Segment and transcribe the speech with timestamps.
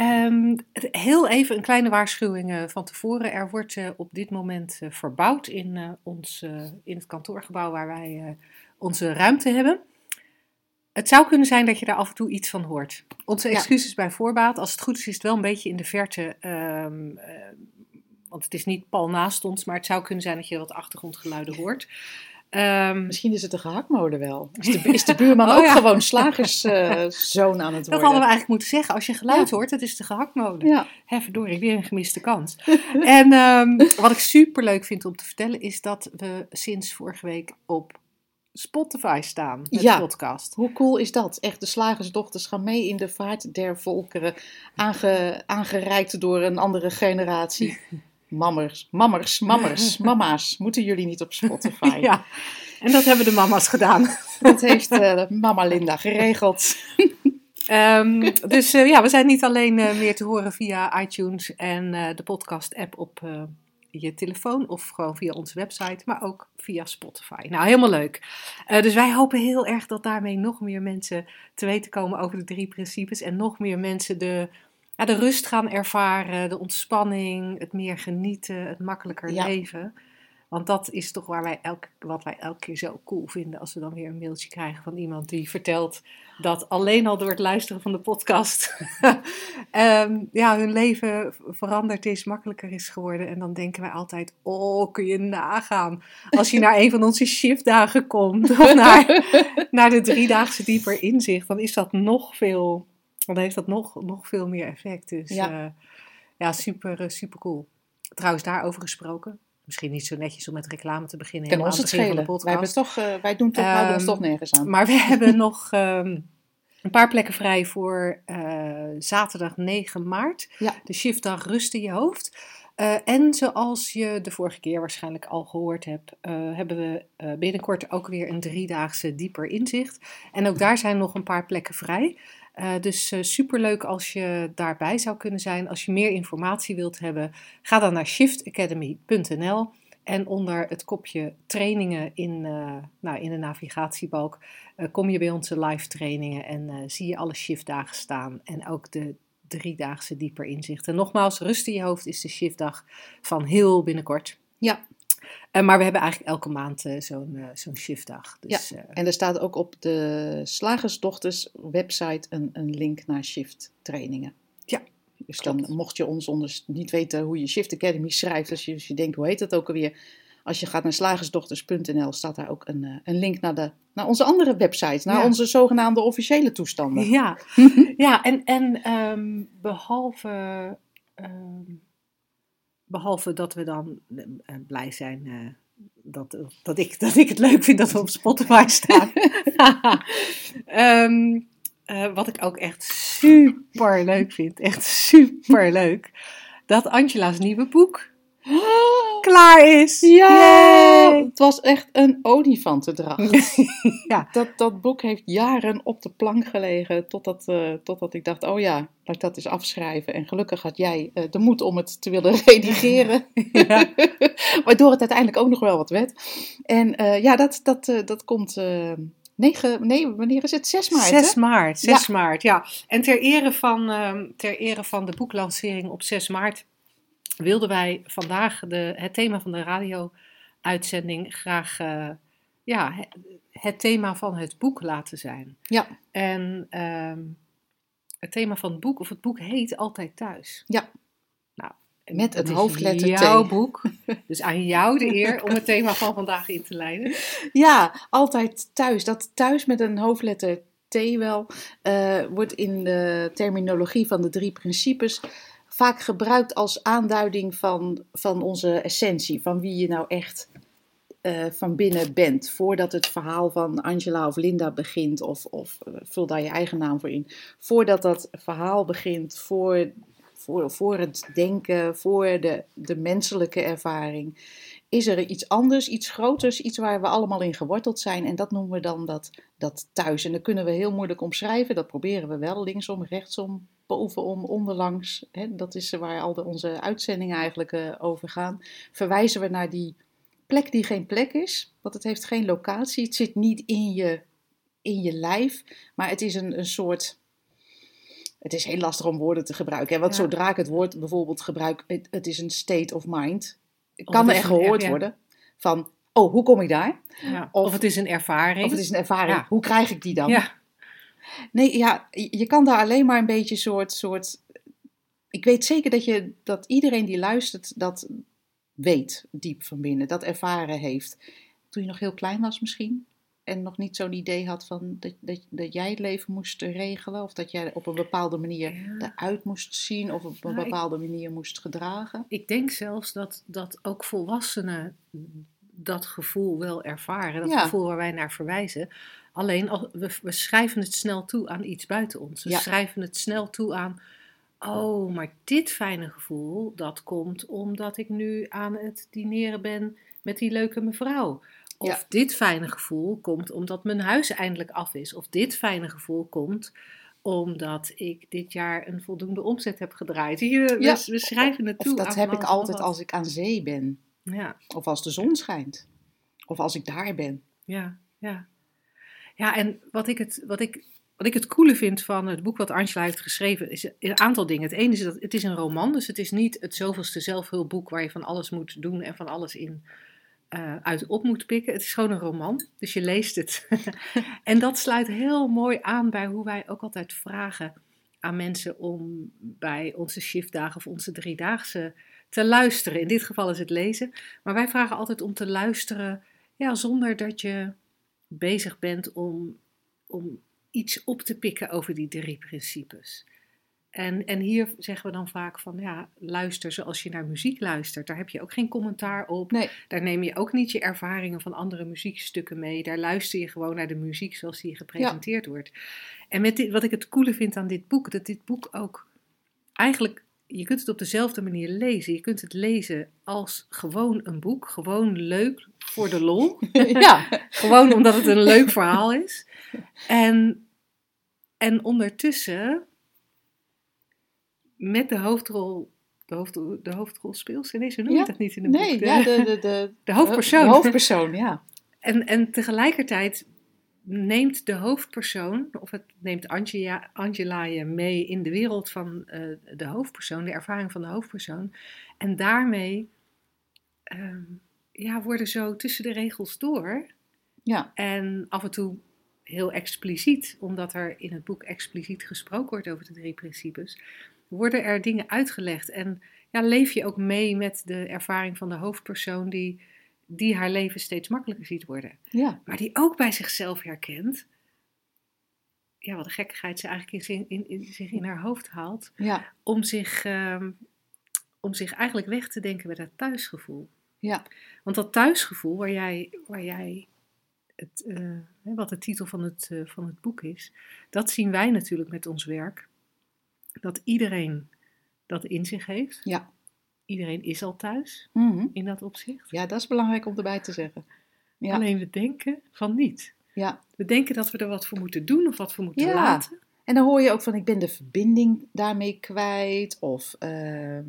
[0.00, 0.56] Um,
[0.90, 3.32] heel even een kleine waarschuwing uh, van tevoren.
[3.32, 6.42] Er wordt uh, op dit moment uh, verbouwd in, ons,
[6.84, 8.36] in het kantoorgebouw waar wij
[8.78, 9.80] onze ruimte hebben.
[10.92, 13.04] Het zou kunnen zijn dat je daar af en toe iets van hoort.
[13.24, 13.94] Onze excuses ja.
[13.94, 14.58] bij voorbaat.
[14.58, 16.36] Als het goed is, is het wel een beetje in de verte.
[16.40, 17.18] Um,
[18.28, 20.72] want het is niet pal naast ons, maar het zou kunnen zijn dat je wat
[20.72, 21.88] achtergrondgeluiden hoort.
[22.56, 24.50] Um, Misschien is het de gehaktmolen wel.
[24.52, 25.72] Is de, is de buurman oh, ook ja.
[25.72, 27.90] gewoon slagerszoon uh, aan het worden?
[27.90, 28.94] Dat hadden we eigenlijk moeten zeggen.
[28.94, 29.56] Als je geluid ja.
[29.56, 30.66] hoort, het is de gehaktmolen.
[30.66, 30.86] Ja.
[31.06, 32.56] Hè, verdorie, weer een gemiste kans.
[33.00, 37.26] en um, wat ik super leuk vind om te vertellen, is dat we sinds vorige
[37.26, 38.00] week op
[38.52, 39.94] Spotify staan met ja.
[39.94, 40.54] de podcast.
[40.54, 41.38] Hoe cool is dat?
[41.38, 44.34] Echt, de slagersdochters gaan mee in de vaart der volkeren,
[44.74, 47.78] aange, aangereikt door een andere generatie.
[48.32, 51.98] Mammers, mammers, mammers, mama's, moeten jullie niet op Spotify?
[52.00, 52.24] Ja,
[52.80, 54.08] en dat hebben de mama's gedaan.
[54.40, 56.76] Dat heeft uh, mama Linda geregeld.
[57.70, 61.90] um, dus uh, ja, we zijn niet alleen uh, meer te horen via iTunes en
[62.16, 63.20] de podcast-app op
[63.90, 67.46] je telefoon of gewoon via onze website, maar ook via Spotify.
[67.48, 68.22] Nou, helemaal leuk.
[68.66, 72.44] dus wij hopen heel erg dat daarmee nog meer mensen te weten komen over de
[72.44, 74.48] drie principes en nog meer mensen de
[74.96, 79.46] ja, de rust gaan ervaren, de ontspanning, het meer genieten, het makkelijker ja.
[79.46, 79.94] leven.
[80.52, 83.74] Want dat is toch waar wij elke, wat wij elke keer zo cool vinden als
[83.74, 86.02] we dan weer een mailtje krijgen van iemand die vertelt
[86.38, 88.76] dat alleen al door het luisteren van de podcast
[89.72, 93.28] um, ja, hun leven veranderd is, makkelijker is geworden.
[93.28, 97.24] En dan denken wij altijd, oh, kun je nagaan als je naar een van onze
[97.26, 99.24] shiftdagen komt of naar,
[99.70, 102.86] naar de driedaagse dieper inzicht, dan is dat nog veel
[103.24, 105.08] dan heeft dat nog, nog veel meer effect.
[105.08, 105.70] Dus ja, uh,
[106.36, 107.68] ja super, super cool.
[108.14, 109.38] Trouwens, daarover gesproken.
[109.64, 111.50] Misschien niet zo netjes om met reclame te beginnen.
[111.50, 112.26] Kan ons het schelen.
[112.26, 114.70] Wij, hebben toch, uh, wij doen toch, um, houden ons toch nergens aan.
[114.70, 116.30] Maar we hebben nog um,
[116.82, 120.48] een paar plekken vrij voor uh, zaterdag 9 maart.
[120.58, 120.74] Ja.
[120.84, 122.36] De shiftdag Rust in je hoofd.
[122.82, 127.32] Uh, en zoals je de vorige keer waarschijnlijk al gehoord hebt, uh, hebben we uh,
[127.34, 129.98] binnenkort ook weer een driedaagse dieper inzicht.
[130.32, 132.18] En ook daar zijn nog een paar plekken vrij.
[132.80, 135.68] Dus superleuk als je daarbij zou kunnen zijn.
[135.68, 137.32] Als je meer informatie wilt hebben,
[137.62, 139.70] ga dan naar shiftacademy.nl
[140.04, 142.40] en onder het kopje trainingen in,
[143.00, 144.38] nou, in de navigatiebalk
[144.90, 149.14] kom je bij onze live trainingen en zie je alle shiftdagen staan en ook de
[149.58, 150.88] driedaagse dieper inzicht.
[150.88, 152.84] En nogmaals, rust in je hoofd is de shiftdag
[153.20, 154.38] van heel binnenkort.
[154.58, 154.86] Ja,
[155.52, 158.38] uh, maar we hebben eigenlijk elke maand uh, zo'n uh, zo'n shiftdag.
[158.40, 163.72] Dus, ja, en er staat ook op de Slagersdochters website een, een link naar shift
[163.82, 164.34] trainingen.
[164.64, 164.82] Ja.
[165.26, 168.72] Dus dan mocht je ons onder, niet weten hoe je Shift Academy schrijft, als je,
[168.72, 169.98] als je denkt hoe heet dat ook alweer.
[170.42, 174.24] Als je gaat naar slagersdochters.nl staat daar ook een, een link naar, de, naar onze
[174.24, 175.24] andere websites, naar ja.
[175.24, 177.10] onze zogenaamde officiële toestanden.
[177.10, 177.38] Ja,
[177.96, 180.28] ja en, en um, behalve...
[181.14, 181.82] Um,
[182.84, 184.24] Behalve dat we dan uh,
[184.66, 185.48] blij zijn uh,
[186.02, 189.12] dat, dat, ik, dat ik het leuk vind dat we op Spotify staan.
[191.04, 191.48] um,
[191.96, 196.10] uh, wat ik ook echt super leuk vind, echt super leuk,
[196.66, 198.10] dat Angela's nieuwe boek
[199.20, 200.00] klaar is.
[200.00, 201.22] Ja, Yay!
[201.24, 203.56] het was echt een olifantendracht.
[204.08, 204.28] ja.
[204.32, 208.60] dat, dat boek heeft jaren op de plank gelegen totdat, uh, totdat ik dacht, oh
[208.60, 208.74] ja,
[209.04, 210.14] laat ik dat eens afschrijven.
[210.14, 213.24] En gelukkig had jij uh, de moed om het te willen redigeren.
[213.52, 213.88] Ja.
[214.64, 216.12] Waardoor het uiteindelijk ook nog wel wat werd.
[216.62, 218.60] En uh, ja, dat, dat, dat komt...
[219.34, 220.66] 9, nee, wanneer is het?
[220.66, 221.06] 6 maart.
[221.06, 222.14] 6 maart, 6 ja.
[222.14, 222.64] maart, ja.
[222.86, 226.64] En ter ere, van, uh, ter ere van de boeklancering op 6 maart
[227.36, 232.10] wilden wij vandaag de, het thema van de radio-uitzending graag uh,
[232.64, 232.94] ja,
[233.50, 235.56] het thema van het boek laten zijn.
[235.62, 235.86] Ja.
[236.10, 237.36] En um,
[238.18, 240.64] het thema van het boek, of het boek heet Altijd Thuis.
[240.66, 240.88] Ja.
[241.54, 241.72] Nou,
[242.04, 243.18] Met het hoofdletter T.
[243.18, 243.82] jouw boek.
[244.26, 247.14] Dus aan jou de eer om het thema van vandaag in te leiden.
[247.52, 249.04] Ja, Altijd Thuis.
[249.04, 251.46] Dat thuis met een hoofdletter T wel
[251.82, 255.20] uh, wordt in de terminologie van de drie principes
[255.74, 260.50] vaak gebruikt als aanduiding van, van onze essentie, van wie je nou echt
[261.22, 262.50] uh, van binnen bent.
[262.50, 266.78] Voordat het verhaal van Angela of Linda begint, of, of uh, vul daar je eigen
[266.78, 267.26] naam voor in.
[267.58, 269.90] Voordat dat verhaal begint, voor,
[270.32, 274.38] voor, voor het denken, voor de, de menselijke ervaring,
[274.92, 278.26] is er iets anders, iets groters, iets waar we allemaal in geworteld zijn.
[278.26, 280.24] En dat noemen we dan dat, dat thuis.
[280.24, 281.74] En dat kunnen we heel moeilijk omschrijven.
[281.74, 285.26] Dat proberen we wel, linksom, rechtsom, bovenom, onderlangs.
[285.30, 288.60] Hè, dat is waar al de, onze uitzendingen eigenlijk uh, over gaan.
[288.92, 289.96] Verwijzen we naar die
[290.46, 291.74] plek die geen plek is.
[291.80, 293.04] Want het heeft geen locatie.
[293.04, 294.20] Het zit niet in je,
[294.82, 295.64] in je lijf.
[295.94, 297.18] Maar het is een, een soort
[298.38, 300.00] het is heel lastig om woorden te gebruiken.
[300.00, 303.60] Want zodra ik het woord bijvoorbeeld gebruik, het, het is een state of mind
[303.94, 305.16] kan er gehoord worden
[305.56, 307.00] van, oh, hoe kom ik daar?
[307.22, 307.48] Ja.
[307.52, 308.64] Of, het is een ervaring.
[308.64, 309.46] Of het is een ervaring.
[309.48, 310.28] Hoe krijg ik die dan?
[310.28, 310.52] Ja.
[311.52, 314.40] Nee, ja, je kan daar alleen maar een beetje soort, soort...
[315.28, 318.08] Ik weet zeker dat, je, dat iedereen die luistert dat
[318.74, 320.08] weet, diep van binnen.
[320.08, 321.18] Dat ervaren heeft.
[321.68, 323.06] Toen je nog heel klein was misschien.
[323.44, 327.22] En nog niet zo'n idee had van dat, dat, dat jij het leven moest regelen.
[327.22, 329.12] Of dat jij op een bepaalde manier ja.
[329.16, 330.12] eruit moest zien.
[330.12, 332.24] Of op een nou, bepaalde manier moest gedragen.
[332.28, 334.96] Ik denk zelfs dat, dat ook volwassenen
[335.74, 337.48] dat gevoel wel ervaren.
[337.48, 338.88] Dat gevoel waar wij naar verwijzen.
[339.32, 342.44] Alleen we, we schrijven het snel toe aan iets buiten ons.
[342.44, 344.00] We schrijven het snel toe aan.
[344.58, 350.38] Oh, maar dit fijne gevoel, dat komt omdat ik nu aan het dineren ben met
[350.38, 351.40] die leuke mevrouw.
[351.82, 355.14] Of dit fijne gevoel komt omdat mijn huis eindelijk af is.
[355.14, 356.72] Of dit fijne gevoel komt
[357.22, 360.40] omdat ik dit jaar een voldoende omzet heb gedraaid.
[360.40, 360.76] Ja.
[361.06, 361.92] we, schrijven het toe.
[361.92, 364.00] Of dat heb ik altijd als ik aan zee ben.
[364.22, 364.56] Ja.
[364.74, 365.88] Of als de zon schijnt.
[366.46, 367.42] Of als ik daar ben.
[367.64, 368.46] Ja, ja.
[369.34, 370.84] Ja, en wat ik het, wat ik,
[371.16, 374.46] wat ik het coole vind van het boek wat Angela heeft geschreven, is een aantal
[374.46, 374.62] dingen.
[374.62, 377.88] Het ene is dat het is een roman, dus het is niet het zoveelste zelfhulpboek
[377.88, 379.84] waar je van alles moet doen en van alles in
[380.54, 381.72] uh, uit op moet pikken.
[381.72, 383.68] Het is gewoon een roman, dus je leest het.
[384.44, 387.72] en dat sluit heel mooi aan bij hoe wij ook altijd vragen
[388.20, 391.94] aan mensen om bij onze shiftdagen of onze driedaagse
[392.28, 393.00] te luisteren.
[393.00, 394.12] In dit geval is het lezen.
[394.42, 396.22] Maar wij vragen altijd om te luisteren
[396.56, 397.72] ja, zonder dat je
[398.26, 399.58] bezig bent om,
[400.06, 400.40] om
[400.70, 403.26] iets op te pikken over die drie principes.
[403.92, 408.06] En, en hier zeggen we dan vaak van, ja, luister zoals je naar muziek luistert.
[408.06, 409.50] Daar heb je ook geen commentaar op.
[409.50, 409.70] Nee.
[409.88, 412.82] Daar neem je ook niet je ervaringen van andere muziekstukken mee.
[412.82, 415.72] Daar luister je gewoon naar de muziek zoals die gepresenteerd wordt.
[416.28, 419.06] En met dit, wat ik het coole vind aan dit boek, dat dit boek ook
[419.72, 422.12] eigenlijk, je kunt het op dezelfde manier lezen.
[422.12, 426.58] Je kunt het lezen als gewoon een boek, gewoon leuk voor de lol.
[426.72, 427.26] ja.
[427.50, 429.46] gewoon omdat het een leuk verhaal is.
[430.08, 430.66] En,
[431.56, 432.86] en ondertussen
[434.82, 435.92] met de hoofdrol
[436.26, 437.78] de, hoofd, de hoofdrolspeelster?
[437.78, 439.04] Nee, zo noem je dat niet in de nee, boek.
[439.04, 440.64] ja, de, de, de, de hoofdpersoon.
[440.64, 441.62] De hoofdpersoon, ja.
[442.00, 443.46] En, en tegelijkertijd
[444.02, 449.56] neemt de hoofdpersoon, of het neemt Angela, Angela je mee in de wereld van uh,
[449.76, 451.74] de hoofdpersoon, de ervaring van de hoofdpersoon.
[452.18, 453.10] En daarmee
[454.16, 454.36] uh,
[454.92, 457.06] ja, worden zo tussen de regels door.
[457.62, 457.92] Ja.
[457.94, 458.96] En af en toe
[459.42, 463.98] heel expliciet, omdat er in het boek expliciet gesproken wordt over de drie principes,
[464.56, 465.90] worden er dingen uitgelegd.
[465.90, 469.80] En ja, leef je ook mee met de ervaring van de hoofdpersoon die,
[470.26, 472.18] die haar leven steeds makkelijker ziet worden.
[472.30, 472.60] Ja.
[472.64, 474.46] Maar die ook bij zichzelf herkent.
[475.98, 479.12] Ja, wat een gekkigheid ze eigenlijk in, in, in, zich in haar hoofd haalt.
[479.16, 479.52] Ja.
[479.62, 480.70] Om, zich, ehm,
[481.60, 483.88] om zich eigenlijk weg te denken bij dat thuisgevoel.
[484.18, 484.42] Ja.
[484.82, 487.08] Want dat thuisgevoel waar jij, waar jij
[487.74, 490.72] het, uh, wat de titel van het, uh, van het boek is,
[491.10, 492.88] dat zien wij natuurlijk met ons werk
[493.80, 494.68] dat iedereen
[495.26, 496.20] dat in zich heeft.
[496.22, 496.50] Ja.
[497.04, 498.66] Iedereen is al thuis mhm.
[498.72, 499.50] in dat opzicht.
[499.50, 501.04] Ja, dat is belangrijk om erbij te zeggen.
[501.58, 501.74] Ja.
[501.74, 503.34] Alleen we denken van niet.
[503.54, 503.80] Ja.
[503.96, 506.14] We denken dat we er wat voor moeten doen of wat voor moeten ja.
[506.14, 506.58] laten.
[506.84, 511.04] En dan hoor je ook van ik ben de verbinding daarmee kwijt of ehm,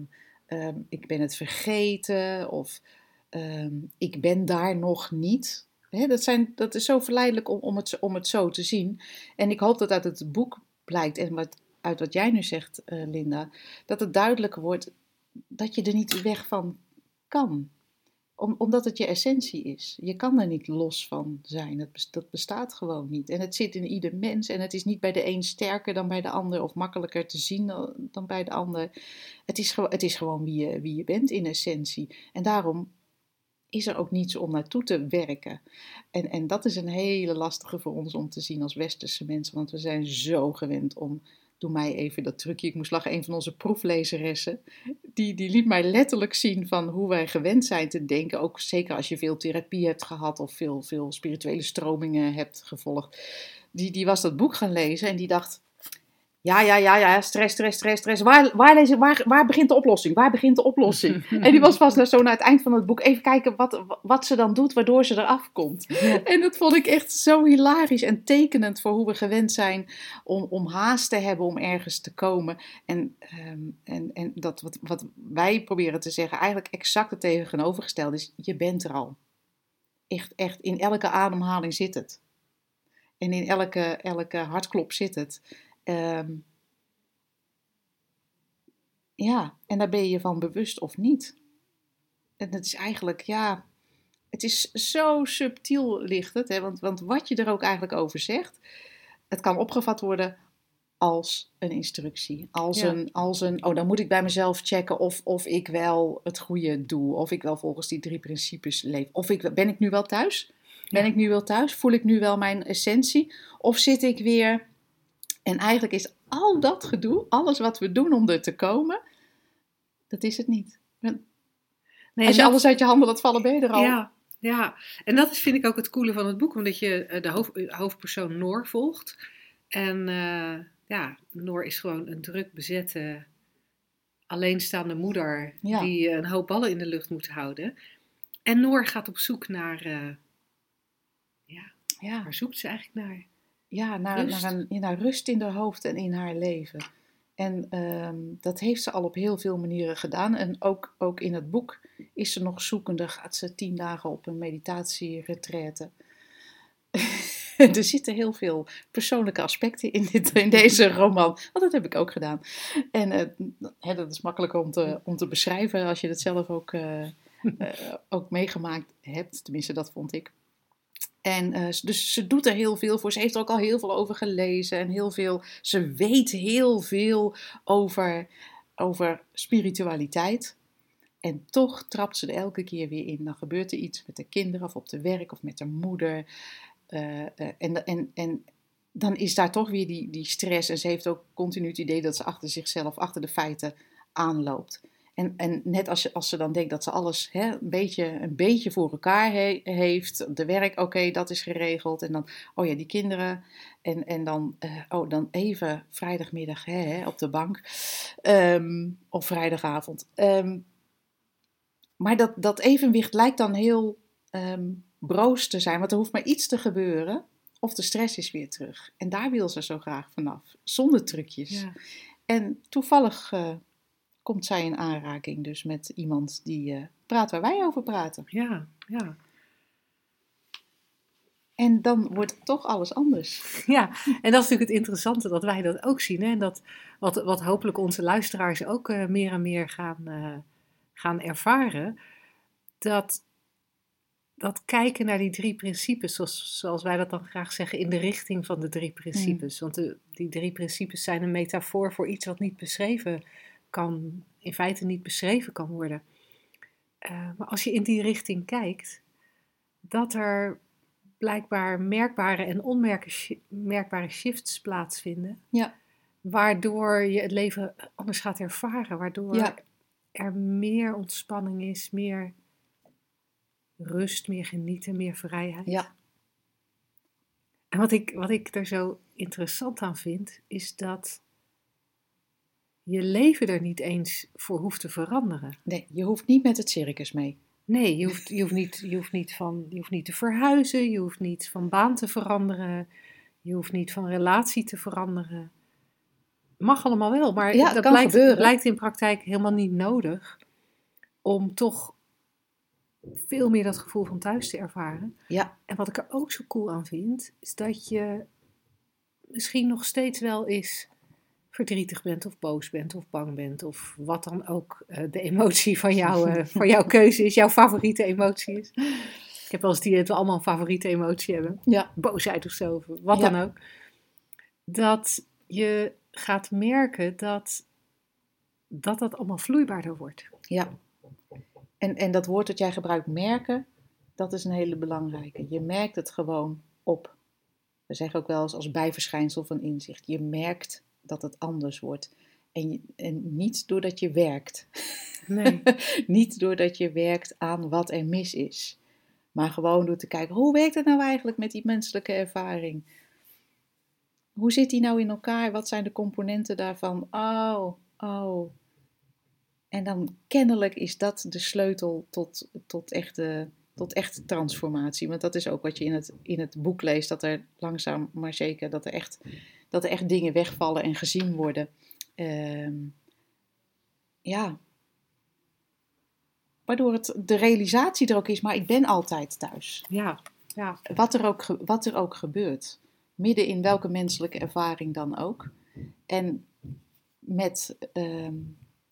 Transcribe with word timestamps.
ehm, 0.46 0.76
ik 0.90 1.08
ben 1.08 1.22
het 1.22 1.36
vergeten 1.36 2.52
of 2.52 2.82
ehm, 3.30 3.74
ik 3.98 4.22
ben 4.22 4.46
daar 4.46 4.78
nog 4.78 5.12
niet. 5.12 5.68
dat, 5.90 6.24
zijn, 6.24 6.52
dat 6.56 6.76
is 6.76 6.86
zo 6.86 7.00
verleidelijk 7.00 7.50
om, 7.50 7.60
om, 7.60 7.76
het, 7.76 8.00
om 8.00 8.16
het 8.16 8.28
zo 8.28 8.50
te 8.50 8.64
zien. 8.64 9.02
En 9.36 9.50
ik 9.50 9.60
hoop 9.60 9.78
dat 9.78 9.92
uit 9.92 10.04
het 10.04 10.32
boek 10.32 10.60
blijkt 10.84 11.18
en 11.18 11.34
wat 11.34 11.58
uit 11.84 12.00
wat 12.00 12.14
jij 12.14 12.32
nu 12.32 12.44
zegt, 12.44 12.82
uh, 12.86 13.08
Linda, 13.08 13.50
dat 13.86 14.00
het 14.00 14.14
duidelijker 14.14 14.62
wordt 14.62 14.92
dat 15.48 15.76
je 15.76 15.82
er 15.82 15.94
niet 15.94 16.22
weg 16.22 16.48
van 16.48 16.78
kan. 17.28 17.70
Om, 18.36 18.56
omdat 18.58 18.86
het 18.86 18.98
je 18.98 19.06
essentie 19.06 19.64
is. 19.64 19.98
Je 20.02 20.16
kan 20.16 20.40
er 20.40 20.48
niet 20.48 20.68
los 20.68 21.08
van 21.08 21.40
zijn. 21.42 21.90
dat 22.12 22.30
bestaat 22.30 22.74
gewoon 22.74 23.10
niet. 23.10 23.30
En 23.30 23.40
het 23.40 23.56
zit 23.56 23.76
in 23.76 23.86
ieder 23.86 24.16
mens. 24.16 24.50
En 24.50 24.62
het 24.62 24.74
is 24.74 24.84
niet 24.84 25.00
bij 25.00 25.12
de 25.12 25.28
een 25.28 25.44
sterker 25.44 25.94
dan 25.94 26.08
bij 26.08 26.22
de 26.22 26.30
ander. 26.30 26.64
Of 26.64 26.74
makkelijker 26.74 27.28
te 27.28 27.38
zien 27.38 27.68
dan 27.98 28.26
bij 28.26 28.44
de 28.44 28.52
ander. 28.52 28.90
Het 29.46 29.58
is, 29.58 29.76
het 29.76 30.04
is 30.04 30.16
gewoon 30.16 30.44
wie 30.44 30.68
je, 30.68 30.82
wie 30.82 30.96
je 30.96 31.04
bent 31.04 31.32
in 31.32 31.46
essentie. 31.46 32.16
En 32.34 32.44
daarom 32.44 32.92
is 33.70 33.88
er 33.88 33.98
ook 33.98 34.12
niets 34.12 34.36
om 34.36 34.52
naartoe 34.52 34.84
te 34.84 35.08
werken. 35.08 35.62
En, 36.12 36.30
en 36.30 36.48
dat 36.48 36.66
is 36.66 36.76
een 36.76 36.88
hele 36.88 37.36
lastige 37.36 37.80
voor 37.80 37.96
ons 37.96 38.16
om 38.16 38.30
te 38.30 38.42
zien 38.42 38.62
als 38.62 38.76
westerse 38.76 39.26
mensen. 39.26 39.56
Want 39.56 39.72
we 39.72 39.78
zijn 39.78 40.08
zo 40.08 40.54
gewend 40.54 40.96
om 40.96 41.22
doe 41.64 41.72
mij 41.72 41.96
even 41.96 42.24
dat 42.24 42.40
trucje. 42.40 42.68
Ik 42.68 42.76
moest 42.76 42.92
lachen, 42.92 43.14
een 43.14 43.24
van 43.24 43.34
onze 43.34 43.56
proeflezeressen, 43.56 44.60
die, 45.14 45.34
die 45.34 45.50
liet 45.50 45.66
mij 45.66 45.84
letterlijk 45.84 46.34
zien 46.34 46.68
van 46.68 46.88
hoe 46.88 47.10
wij 47.10 47.28
gewend 47.28 47.66
zijn 47.66 47.90
te 47.90 48.06
denken. 48.06 48.42
Ook 48.42 48.60
zeker 48.60 48.96
als 48.96 49.10
je 49.10 49.18
veel 49.18 49.38
therapie 49.38 49.88
hebt 49.88 50.04
gehad 50.04 50.40
of 50.40 50.54
veel, 50.54 50.82
veel 50.82 51.12
spirituele 51.12 51.62
stromingen 51.62 52.34
hebt 52.34 52.64
gevolgd. 52.66 53.20
Die, 53.72 53.92
die 53.92 54.06
was 54.06 54.22
dat 54.22 54.38
boek 54.38 54.56
gaan 54.56 54.72
lezen 54.72 55.08
en 55.08 55.16
die 55.16 55.28
dacht, 55.28 55.63
ja, 56.44 56.62
ja, 56.62 56.76
ja, 56.76 56.96
ja, 56.98 57.22
stress, 57.22 57.54
stress, 57.54 57.78
stress, 57.78 58.02
stress. 58.02 58.22
Waar, 58.22 58.52
waar, 58.56 58.98
waar, 58.98 59.22
waar 59.26 59.46
begint 59.46 59.70
de 59.70 59.76
oplossing? 59.76 60.16
Waar 60.16 60.32
begint 60.32 60.56
de 60.56 60.64
oplossing? 60.64 61.26
en 61.46 61.52
die 61.52 61.60
was 61.60 61.78
vast 61.78 62.08
zo 62.08 62.22
naar 62.22 62.34
het 62.34 62.42
eind 62.42 62.62
van 62.62 62.74
het 62.74 62.86
boek. 62.86 63.02
Even 63.02 63.22
kijken 63.22 63.56
wat, 63.56 63.84
wat 64.02 64.26
ze 64.26 64.36
dan 64.36 64.54
doet, 64.54 64.74
waardoor 64.74 65.06
ze 65.06 65.14
eraf 65.14 65.52
komt. 65.52 65.88
En 66.24 66.42
dat 66.42 66.58
vond 66.58 66.76
ik 66.76 66.86
echt 66.86 67.12
zo 67.12 67.46
hilarisch 67.46 68.02
en 68.02 68.24
tekenend 68.24 68.82
voor 68.82 68.92
hoe 68.92 69.06
we 69.06 69.14
gewend 69.14 69.52
zijn 69.52 69.86
om, 70.24 70.48
om 70.50 70.68
haast 70.68 71.10
te 71.10 71.16
hebben 71.16 71.46
om 71.46 71.58
ergens 71.58 72.02
te 72.02 72.14
komen. 72.14 72.58
En, 72.86 73.16
ehm, 73.20 73.60
en, 73.84 74.10
en 74.14 74.32
dat 74.36 74.62
wat, 74.62 74.78
wat 74.82 75.06
wij 75.34 75.64
proberen 75.64 76.00
te 76.00 76.10
zeggen, 76.10 76.38
eigenlijk 76.38 76.74
exact 76.74 77.12
het 77.12 77.20
tegenovergestelde 77.20 78.16
is: 78.16 78.34
je 78.36 78.56
bent 78.56 78.84
er 78.84 78.94
al. 78.94 79.16
Echt, 80.08 80.34
echt, 80.36 80.60
in 80.60 80.80
elke 80.80 81.10
ademhaling 81.10 81.74
zit 81.74 81.94
het. 81.94 82.22
En 83.18 83.34
in 83.34 83.48
elke, 83.48 83.82
elke 83.82 84.38
hartklop 84.38 84.92
zit 84.92 85.16
het. 85.16 85.42
Ehm, 85.84 86.32
ja, 89.16 89.58
en 89.66 89.78
daar 89.78 89.90
ben 89.90 90.00
je 90.00 90.10
je 90.10 90.20
van 90.20 90.40
bewust 90.40 90.80
of 90.80 90.98
niet. 90.98 91.38
En 92.38 92.54
het 92.54 92.66
is 92.66 92.76
eigenlijk, 92.76 93.22
ja, 93.22 93.66
het 94.30 94.44
is 94.44 94.72
zo 94.72 95.26
subtiel 95.26 96.02
ligt 96.02 96.34
het. 96.34 96.48
Hè? 96.48 96.62
Want, 96.62 96.80
want 96.80 97.00
wat 97.00 97.28
je 97.28 97.36
er 97.36 97.50
ook 97.50 97.62
eigenlijk 97.62 97.94
over 97.94 98.20
zegt, 98.20 98.60
het 99.28 99.42
kan 99.42 99.58
opgevat 99.58 100.00
worden 100.00 100.38
als 100.98 101.52
een 101.60 101.72
instructie. 101.72 102.48
Als, 102.52 102.82
een, 102.82 103.10
als 103.12 103.42
een, 103.42 103.66
oh, 103.66 103.76
dan 103.76 103.88
moet 103.88 104.00
ik 104.00 104.08
bij 104.08 104.24
mezelf 104.24 104.60
checken 104.64 105.00
of, 105.00 105.22
of 105.24 105.46
ik 105.46 105.68
wel 105.68 106.22
het 106.24 106.40
goede 106.40 106.86
doe. 106.86 107.16
Of 107.16 107.32
ik 107.32 107.44
wel 107.44 107.58
volgens 107.58 107.88
die 107.88 108.00
drie 108.00 108.20
principes 108.20 108.82
leef. 108.82 109.08
Of 109.12 109.30
ik, 109.30 109.54
ben 109.54 109.68
ik 109.68 109.80
nu 109.80 109.90
wel 109.90 110.04
thuis? 110.04 110.52
Ben 110.90 111.06
ik 111.06 111.16
nu 111.16 111.30
wel 111.30 111.44
thuis? 111.44 111.76
Voel 111.76 111.92
ik 111.92 112.04
nu 112.04 112.20
wel 112.20 112.38
mijn 112.38 112.64
essentie? 112.64 113.34
Of 113.58 113.78
zit 113.78 114.04
ik 114.04 114.20
weer 114.20 114.68
en 115.44 115.58
eigenlijk 115.58 115.94
is 115.94 116.14
al 116.28 116.60
dat 116.60 116.84
gedoe, 116.84 117.26
alles 117.30 117.60
wat 117.60 117.80
we 117.80 117.92
doen 117.92 118.14
om 118.14 118.30
er 118.30 118.42
te 118.42 118.56
komen, 118.56 119.02
dat 120.08 120.24
is 120.24 120.38
het 120.38 120.48
niet. 120.48 120.80
Nee, 122.14 122.28
Als 122.28 122.36
je 122.36 122.44
alles 122.44 122.66
uit 122.66 122.80
je 122.80 122.86
handen 122.86 123.08
laat 123.08 123.22
vallen, 123.22 123.42
ben 123.42 123.54
je 123.54 123.62
er 123.62 123.72
al. 123.72 123.82
Ja, 123.82 124.12
ja, 124.40 124.76
en 125.04 125.16
dat 125.16 125.32
is, 125.32 125.40
vind 125.40 125.56
ik 125.56 125.66
ook 125.66 125.76
het 125.76 125.90
coole 125.90 126.14
van 126.14 126.26
het 126.26 126.38
boek, 126.38 126.56
omdat 126.56 126.80
je 126.80 127.06
eh, 127.06 127.22
de 127.22 127.30
hoofd, 127.30 127.56
eh, 127.56 127.78
hoofdpersoon 127.78 128.38
Noor 128.38 128.68
volgt. 128.68 129.28
En 129.68 130.08
uh, 130.08 130.58
ja, 130.88 131.18
Noor 131.32 131.64
is 131.64 131.80
gewoon 131.80 132.08
een 132.08 132.22
druk 132.22 132.54
bezette, 132.54 133.24
alleenstaande 134.28 134.96
moeder 134.96 135.54
die 135.62 136.10
een 136.10 136.26
hoop 136.26 136.48
ballen 136.48 136.70
in 136.70 136.78
de 136.78 136.86
lucht 136.86 137.10
moet 137.10 137.28
houden. 137.28 137.78
En 138.44 138.60
Noor 138.60 138.86
gaat 138.86 139.08
op 139.08 139.18
zoek 139.18 139.48
naar, 139.48 139.88
ja, 141.46 141.72
ja, 142.00 142.24
waar 142.24 142.34
zoekt 142.34 142.58
ze 142.58 142.68
eigenlijk 142.68 143.08
naar? 143.08 143.26
Ja, 143.74 143.98
naar, 143.98 144.26
rust. 144.26 144.42
Naar, 144.42 144.54
een, 144.54 144.80
naar 144.80 145.00
rust 145.00 145.28
in 145.28 145.42
haar 145.42 145.54
hoofd 145.54 145.86
en 145.86 145.96
in 145.96 146.14
haar 146.14 146.36
leven. 146.36 146.86
En 147.36 147.66
ehm, 147.70 148.16
dat 148.42 148.60
heeft 148.60 148.84
ze 148.84 148.92
al 148.92 149.04
op 149.04 149.16
heel 149.16 149.38
veel 149.38 149.58
manieren 149.58 149.98
gedaan. 149.98 150.36
En 150.36 150.56
ook, 150.60 150.96
ook 150.98 151.20
in 151.20 151.34
het 151.34 151.52
boek 151.52 151.80
is 152.14 152.34
ze 152.34 152.42
nog 152.42 152.62
zoekende, 152.62 153.08
gaat 153.08 153.36
ze 153.36 153.56
tien 153.56 153.76
dagen 153.76 154.10
op 154.10 154.28
een 154.28 154.38
meditatieretraite. 154.38 155.90
er 157.58 157.84
zitten 157.84 158.14
heel 158.14 158.34
veel 158.34 158.68
persoonlijke 158.92 159.42
aspecten 159.42 159.92
in, 159.92 160.08
dit, 160.12 160.32
in 160.32 160.50
deze 160.50 160.90
roman. 160.90 161.26
Want 161.26 161.52
dat 161.54 161.72
heb 161.72 161.86
ik 161.86 161.96
ook 161.96 162.12
gedaan. 162.12 162.42
En 162.92 163.36
uh, 163.82 163.96
dat 163.96 164.12
is 164.12 164.22
makkelijk 164.22 164.54
om 164.54 164.72
te, 164.72 165.00
om 165.04 165.16
te 165.16 165.28
beschrijven 165.28 165.86
als 165.86 166.02
je 166.02 166.08
het 166.08 166.22
zelf 166.22 166.50
ook, 166.50 166.72
uh, 166.72 167.08
ook 168.10 168.30
meegemaakt 168.30 168.94
hebt. 169.02 169.44
Tenminste, 169.44 169.74
dat 169.74 169.92
vond 169.92 170.14
ik. 170.14 170.32
En 171.24 171.58
uh, 171.58 171.68
dus 171.82 172.14
ze 172.14 172.28
doet 172.28 172.46
er 172.46 172.54
heel 172.54 172.78
veel 172.78 173.00
voor. 173.00 173.12
Ze 173.12 173.20
heeft 173.20 173.36
er 173.36 173.42
ook 173.42 173.50
al 173.50 173.58
heel 173.58 173.80
veel 173.80 173.96
over 173.96 174.16
gelezen. 174.16 174.80
En 174.80 174.90
heel 174.90 175.12
veel, 175.12 175.44
ze 175.62 175.92
weet 175.92 176.32
heel 176.32 176.82
veel 176.82 177.36
over, 177.64 178.28
over 178.76 179.22
spiritualiteit. 179.34 180.56
En 181.20 181.46
toch 181.50 181.86
trapt 181.88 182.18
ze 182.18 182.28
er 182.28 182.36
elke 182.36 182.64
keer 182.64 182.90
weer 182.90 183.06
in. 183.06 183.24
Dan 183.24 183.36
gebeurt 183.36 183.72
er 183.72 183.78
iets 183.78 184.04
met 184.08 184.16
de 184.16 184.24
kinderen 184.24 184.68
of 184.68 184.76
op 184.76 184.90
de 184.90 185.02
werk 185.02 185.32
of 185.32 185.44
met 185.44 185.58
de 185.58 185.66
moeder. 185.66 186.26
Uh, 186.90 187.20
uh, 187.20 187.26
en, 187.58 187.86
en, 187.86 188.12
en 188.14 188.46
dan 188.92 189.16
is 189.16 189.36
daar 189.36 189.52
toch 189.52 189.70
weer 189.70 189.88
die, 189.88 190.10
die 190.10 190.26
stress. 190.26 190.70
En 190.70 190.78
ze 190.78 190.88
heeft 190.88 191.08
ook 191.08 191.24
continu 191.34 191.68
het 191.68 191.78
idee 191.78 192.02
dat 192.02 192.16
ze 192.16 192.24
achter 192.24 192.50
zichzelf, 192.50 192.98
achter 192.98 193.22
de 193.22 193.28
feiten 193.28 193.74
aanloopt. 194.12 194.82
En, 195.14 195.34
en 195.38 195.62
net 195.64 195.88
als, 195.88 196.14
als 196.14 196.30
ze 196.30 196.38
dan 196.38 196.52
denkt 196.52 196.70
dat 196.70 196.84
ze 196.84 196.92
alles 196.92 197.30
hè, 197.32 197.52
een, 197.52 197.70
beetje, 197.70 198.06
een 198.06 198.36
beetje 198.36 198.72
voor 198.72 198.92
elkaar 198.92 199.32
heeft, 199.64 200.36
de 200.36 200.46
werk, 200.46 200.80
oké, 200.80 201.12
dat 201.12 201.30
is 201.30 201.42
geregeld. 201.42 202.02
En 202.02 202.12
dan, 202.12 202.28
oh 202.56 202.66
ja, 202.66 202.76
die 202.76 202.86
kinderen. 202.86 203.44
En, 203.82 204.06
en 204.06 204.24
dan, 204.24 204.56
uh, 204.60 204.82
oh, 204.90 205.10
dan 205.10 205.28
even 205.32 205.86
vrijdagmiddag 205.90 206.66
hè, 206.66 207.08
op 207.08 207.18
de 207.18 207.30
bank. 207.30 207.62
Um, 208.22 209.00
of 209.10 209.26
vrijdagavond. 209.26 210.10
Um, 210.16 210.66
maar 211.96 212.18
dat, 212.18 212.34
dat 212.36 212.60
evenwicht 212.60 213.14
lijkt 213.14 213.38
dan 213.38 213.54
heel 213.54 213.98
um, 214.32 214.84
broos 215.00 215.48
te 215.48 215.60
zijn, 215.60 215.80
want 215.80 215.92
er 215.92 215.98
hoeft 215.98 216.12
maar 216.12 216.24
iets 216.24 216.48
te 216.48 216.58
gebeuren. 216.58 217.26
Of 217.60 217.74
de 217.74 217.82
stress 217.82 218.18
is 218.18 218.32
weer 218.32 218.50
terug. 218.50 218.94
En 218.98 219.10
daar 219.10 219.32
wil 219.32 219.50
ze 219.50 219.64
zo 219.64 219.80
graag 219.80 220.12
vanaf, 220.14 220.56
zonder 220.64 221.06
trucjes. 221.06 221.62
Ja. 221.62 221.74
En 222.26 222.62
toevallig. 222.70 223.32
Uh, 223.32 223.56
komt 224.24 224.46
zij 224.46 224.66
in 224.66 224.78
aanraking 224.78 225.44
dus 225.44 225.64
met 225.64 225.92
iemand 225.96 226.42
die 226.44 226.74
uh, 226.74 226.86
praat 227.06 227.32
waar 227.32 227.42
wij 227.42 227.64
over 227.64 227.84
praten. 227.84 228.24
Ja, 228.28 228.68
ja. 228.88 229.16
En 231.56 231.82
dan 231.82 232.14
wordt 232.14 232.46
toch 232.46 232.66
alles 232.66 232.94
anders. 232.94 233.42
Ja, 233.66 233.90
en 234.06 234.32
dat 234.32 234.44
is 234.44 234.50
natuurlijk 234.50 234.70
het 234.70 234.78
interessante 234.78 235.30
dat 235.30 235.44
wij 235.44 235.62
dat 235.62 235.84
ook 235.84 236.02
zien. 236.02 236.22
Hè? 236.22 236.32
En 236.32 236.40
dat 236.40 236.62
wat, 237.00 237.24
wat 237.24 237.42
hopelijk 237.42 237.78
onze 237.78 238.04
luisteraars 238.04 238.66
ook 238.66 238.90
uh, 238.90 239.06
meer 239.06 239.32
en 239.32 239.42
meer 239.42 239.70
gaan, 239.70 240.04
uh, 240.08 240.38
gaan 240.94 241.22
ervaren. 241.22 242.00
Dat, 242.78 243.24
dat 244.36 244.62
kijken 244.66 245.06
naar 245.06 245.18
die 245.18 245.30
drie 245.30 245.56
principes, 245.56 246.16
zoals, 246.16 246.60
zoals 246.60 246.84
wij 246.84 246.98
dat 246.98 247.10
dan 247.10 247.26
graag 247.26 247.52
zeggen, 247.52 247.80
in 247.80 247.90
de 247.90 247.98
richting 247.98 248.46
van 248.46 248.60
de 248.60 248.70
drie 248.70 248.92
principes. 248.92 249.54
Mm. 249.54 249.60
Want 249.60 249.76
de, 249.76 249.98
die 250.12 250.30
drie 250.30 250.52
principes 250.52 251.04
zijn 251.04 251.24
een 251.24 251.32
metafoor 251.32 251.94
voor 251.94 252.08
iets 252.08 252.26
wat 252.26 252.40
niet 252.40 252.58
beschreven 252.58 253.24
kan, 253.74 254.24
in 254.38 254.54
feite 254.54 254.86
niet 254.86 255.04
beschreven 255.04 255.54
kan 255.54 255.68
worden. 255.68 256.02
Uh, 257.00 257.30
maar 257.38 257.48
als 257.48 257.64
je 257.64 257.74
in 257.74 257.84
die 257.84 258.02
richting 258.02 258.46
kijkt, 258.46 259.02
dat 259.80 260.14
er 260.14 260.60
blijkbaar 261.18 261.82
merkbare 261.82 262.44
en 262.44 262.64
onmerkbare 263.50 264.10
shifts 264.10 264.62
plaatsvinden. 264.62 265.42
Ja. 265.50 265.76
Waardoor 266.22 267.02
je 267.02 267.22
het 267.22 267.32
leven 267.32 267.76
anders 267.96 268.20
gaat 268.20 268.40
ervaren. 268.40 268.98
Waardoor 268.98 269.54
er 270.12 270.34
meer 270.34 270.96
ontspanning 270.96 271.62
is, 271.62 271.90
meer 271.92 272.34
rust, 273.78 274.28
meer 274.28 274.46
genieten, 274.46 274.96
meer 274.96 275.16
vrijheid. 275.16 275.66
Ja. 275.66 275.96
En 277.70 277.80
wat 277.80 277.92
ik, 277.92 278.12
wat 278.16 278.30
ik 278.30 278.56
er 278.56 278.66
zo 278.66 279.00
interessant 279.14 279.82
aan 279.82 279.98
vind, 279.98 280.40
is 280.48 280.76
dat 280.76 281.22
je 282.84 283.02
leven 283.02 283.48
er 283.48 283.62
niet 283.62 283.80
eens 283.80 284.28
voor 284.36 284.60
hoeft 284.60 284.82
te 284.82 284.90
veranderen. 284.90 285.58
Nee, 285.64 285.88
je 285.94 286.04
hoeft 286.04 286.28
niet 286.28 286.44
met 286.44 286.58
het 286.58 286.70
circus 286.70 287.12
mee. 287.12 287.38
Nee, 287.66 287.98
je 287.98 288.06
hoeft, 288.06 288.30
je 288.30 288.42
hoeft, 288.42 288.54
niet, 288.54 288.84
je 288.86 288.96
hoeft, 288.96 289.12
niet, 289.12 289.36
van, 289.36 289.66
je 289.70 289.78
hoeft 289.78 289.90
niet 289.90 290.06
te 290.06 290.14
verhuizen, 290.14 290.90
je 290.90 291.00
hoeft 291.00 291.20
niet 291.20 291.50
van 291.50 291.70
baan 291.70 291.96
te 291.96 292.08
veranderen, 292.08 292.88
je 293.42 293.54
hoeft 293.54 293.72
niet 293.72 293.94
van 293.94 294.08
relatie 294.08 294.64
te 294.64 294.78
veranderen. 294.78 295.52
Mag 296.58 296.86
allemaal 296.86 297.12
wel, 297.12 297.34
maar 297.34 297.54
dat 297.54 297.82
blijkt, 297.82 298.36
blijkt 298.36 298.66
in 298.66 298.76
praktijk 298.76 299.22
helemaal 299.22 299.54
niet 299.54 299.72
nodig 299.72 300.40
om 301.22 301.54
toch 301.54 301.96
veel 303.28 303.50
meer 303.50 303.64
dat 303.64 303.78
gevoel 303.78 304.06
van 304.06 304.20
thuis 304.20 304.50
te 304.50 304.58
ervaren. 304.58 305.18
Ja. 305.28 305.58
En 305.66 305.76
wat 305.76 305.88
ik 305.88 305.98
er 305.98 306.06
ook 306.10 306.32
zo 306.32 306.44
cool 306.48 306.72
aan 306.72 306.86
vind, 306.86 307.32
is 307.40 307.56
dat 307.56 307.88
je 307.88 308.26
misschien 309.22 309.68
nog 309.68 309.86
steeds 309.86 310.20
wel 310.20 310.46
is 310.46 310.90
verdrietig 311.54 312.02
bent 312.02 312.26
of 312.26 312.40
boos 312.40 312.70
bent 312.70 312.96
of 312.96 313.10
bang 313.10 313.36
bent 313.36 313.64
of 313.64 313.96
wat 313.98 314.24
dan 314.24 314.48
ook 314.48 314.84
uh, 314.88 314.98
de 315.12 315.22
emotie 315.22 315.80
van, 315.80 315.96
jou, 315.96 316.30
uh, 316.30 316.46
van 316.46 316.68
jouw 316.68 316.86
keuze 316.86 317.24
is, 317.24 317.34
jouw 317.34 317.50
favoriete 317.50 318.04
emotie 318.04 318.60
is. 318.60 318.72
Ik 319.46 319.48
heb 319.50 319.62
wel 319.62 319.70
eens 319.70 319.80
die 319.80 319.96
dat 319.96 320.08
we 320.08 320.14
allemaal 320.14 320.36
een 320.36 320.42
favoriete 320.42 320.88
emotie 320.88 321.34
hebben. 321.34 321.60
Ja. 321.66 321.92
Boosheid 321.96 322.46
of 322.46 322.52
zo, 322.52 322.76
of 322.76 322.86
wat 323.02 323.20
dan 323.20 323.36
ook. 323.36 323.60
Dat 324.64 325.26
je 325.48 325.92
gaat 326.12 326.52
merken 326.52 327.18
dat, 327.18 327.66
dat 328.68 329.00
dat 329.00 329.16
allemaal 329.16 329.38
vloeibaarder 329.38 329.98
wordt. 329.98 330.30
Ja. 330.42 330.70
En, 331.78 331.96
en 331.96 332.12
dat 332.12 332.26
woord 332.26 332.48
dat 332.48 332.58
jij 332.58 332.72
gebruikt, 332.72 333.08
merken, 333.08 333.66
dat 334.16 334.34
is 334.34 334.44
een 334.44 334.52
hele 334.52 334.76
belangrijke. 334.76 335.46
Je 335.50 335.62
merkt 335.62 335.96
het 335.96 336.12
gewoon 336.12 336.62
op. 336.84 337.16
We 337.86 337.94
zeggen 337.94 338.20
ook 338.20 338.28
wel 338.28 338.42
eens 338.42 338.56
als 338.56 338.72
bijverschijnsel 338.72 339.44
van 339.44 339.62
inzicht. 339.62 340.04
Je 340.06 340.22
merkt 340.22 340.84
dat 341.04 341.22
het 341.22 341.40
anders 341.40 341.80
wordt. 341.80 342.16
En, 342.52 342.82
en 342.96 343.36
niet 343.36 343.68
doordat 343.68 344.00
je 344.00 344.12
werkt. 344.12 344.68
Nee. 345.28 345.62
niet 346.08 346.40
doordat 346.40 346.78
je 346.78 346.92
werkt 346.92 347.36
aan 347.38 347.70
wat 347.70 347.92
er 347.92 348.06
mis 348.06 348.34
is. 348.34 348.80
Maar 349.32 349.50
gewoon 349.50 349.86
door 349.86 349.98
te 349.98 350.08
kijken, 350.08 350.36
hoe 350.36 350.54
werkt 350.54 350.76
het 350.76 350.86
nou 350.86 351.02
eigenlijk 351.02 351.38
met 351.38 351.52
die 351.52 351.62
menselijke 351.66 352.14
ervaring? 352.14 352.84
hoe 354.34 354.52
zit 354.52 354.70
die 354.70 354.82
nou 354.82 355.00
in 355.00 355.10
elkaar? 355.10 355.52
Wat 355.52 355.68
zijn 355.68 355.84
de 355.84 355.92
componenten 355.92 356.58
daarvan? 356.58 357.08
Oh, 357.12 357.74
oh. 357.98 358.52
En 359.70 359.84
dan 359.84 360.16
kennelijk 360.28 360.76
is 360.76 360.98
dat 360.98 361.26
de 361.30 361.40
sleutel 361.40 362.06
tot, 362.10 362.50
tot, 362.68 362.92
echte, 362.92 363.50
tot 363.76 363.94
echte 363.94 364.26
transformatie. 364.26 365.08
Want 365.08 365.22
dat 365.22 365.36
is 365.36 365.48
ook 365.48 365.62
wat 365.62 365.78
je 365.78 365.86
in 365.86 365.94
het, 365.94 366.14
in 366.22 366.40
het 366.40 366.56
boek 366.58 366.82
leest. 366.82 367.10
Dat 367.10 367.24
er 367.24 367.46
langzaam 367.58 368.10
maar 368.14 368.34
zeker, 368.34 368.70
dat 368.70 368.86
er 368.86 368.94
echt, 368.94 369.20
dat 369.74 369.84
er 369.84 369.90
echt 369.90 370.10
dingen 370.10 370.34
wegvallen 370.34 370.84
en 370.84 370.96
gezien 370.96 371.36
worden. 371.36 371.70
Ehm, 372.16 372.74
ja. 374.22 374.58
Waardoor 376.66 376.94
het 376.94 377.14
de 377.18 377.36
realisatie 377.36 378.08
er 378.08 378.16
ook 378.16 378.28
is, 378.28 378.42
maar 378.42 378.56
ik 378.56 378.68
ben 378.68 378.86
altijd 378.86 379.40
thuis. 379.40 379.86
Ja, 379.90 380.20
ja. 380.48 380.80
Wat, 380.96 381.14
er 381.14 381.26
ook, 381.26 381.46
wat 381.66 381.86
er 381.86 381.96
ook 381.96 382.16
gebeurt. 382.16 382.80
Midden 383.16 383.46
in 383.46 383.62
welke 383.62 383.88
menselijke 383.88 384.40
ervaring 384.40 384.94
dan 384.94 385.18
ook. 385.18 385.50
En 386.06 386.46
met, 387.20 387.78
ehm, 387.94 388.36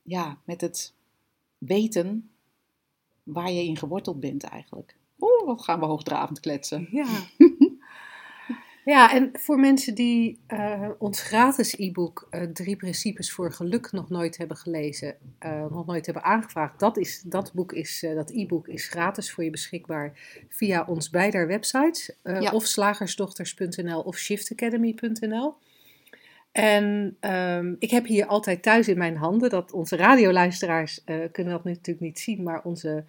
ja, 0.02 0.38
met 0.44 0.62
het 0.62 0.94
weten 1.58 2.30
waar 3.24 3.52
je 3.52 3.64
in 3.64 3.78
geworteld 3.78 4.20
bent 4.20 4.44
eigenlijk. 4.44 4.96
Oeh, 5.20 5.46
wat 5.46 5.64
gaan 5.64 5.80
we 5.80 5.86
hoogdravend 5.86 6.40
kletsen. 6.40 6.88
Ja. 6.92 7.08
Ja, 8.86 9.14
en 9.14 9.30
voor 9.34 9.60
mensen 9.60 9.96
die 9.96 10.40
uh, 10.48 10.90
ons 10.98 11.22
gratis 11.22 11.78
e-book 11.78 12.28
uh, 12.32 12.42
Drie 12.42 12.76
Principes 12.76 13.32
voor 13.32 13.54
Geluk 13.54 13.92
nog 13.92 14.10
nooit 14.10 14.38
hebben 14.38 14.58
gelezen, 14.58 15.16
uh, 15.46 15.66
nog 15.70 15.86
nooit 15.86 16.06
hebben 16.06 16.24
aangevraagd, 16.24 16.80
dat, 16.80 16.98
is, 16.98 17.22
dat 17.26 17.54
boek 17.54 17.72
is, 17.72 18.06
dat 18.16 18.32
e-book 18.32 18.68
is 18.68 18.88
gratis 18.88 19.32
voor 19.32 19.44
je 19.44 19.50
beschikbaar 19.50 20.12
via 20.50 20.86
ons 20.88 21.10
beide 21.10 21.46
websites, 21.46 22.12
ja. 22.24 22.52
of 22.52 22.66
slagersdochters.nl 22.66 24.02
of 24.02 24.18
shiftacademy.nl. 24.18 25.56
En 26.52 27.18
um, 27.20 27.76
ik 27.80 27.92
heb 27.92 28.06
hier 28.06 28.26
altijd 28.26 28.64
thuis 28.64 28.88
in 28.88 28.98
mijn 28.98 29.16
handen, 29.16 29.50
dat 29.50 29.72
onze 29.72 29.96
radioluisteraars 29.96 31.04
kunnen 31.32 31.54
dat 31.54 31.64
natuurlijk 31.64 32.00
niet 32.00 32.20
zien, 32.20 32.44
maar 32.44 32.64
onze 32.64 33.04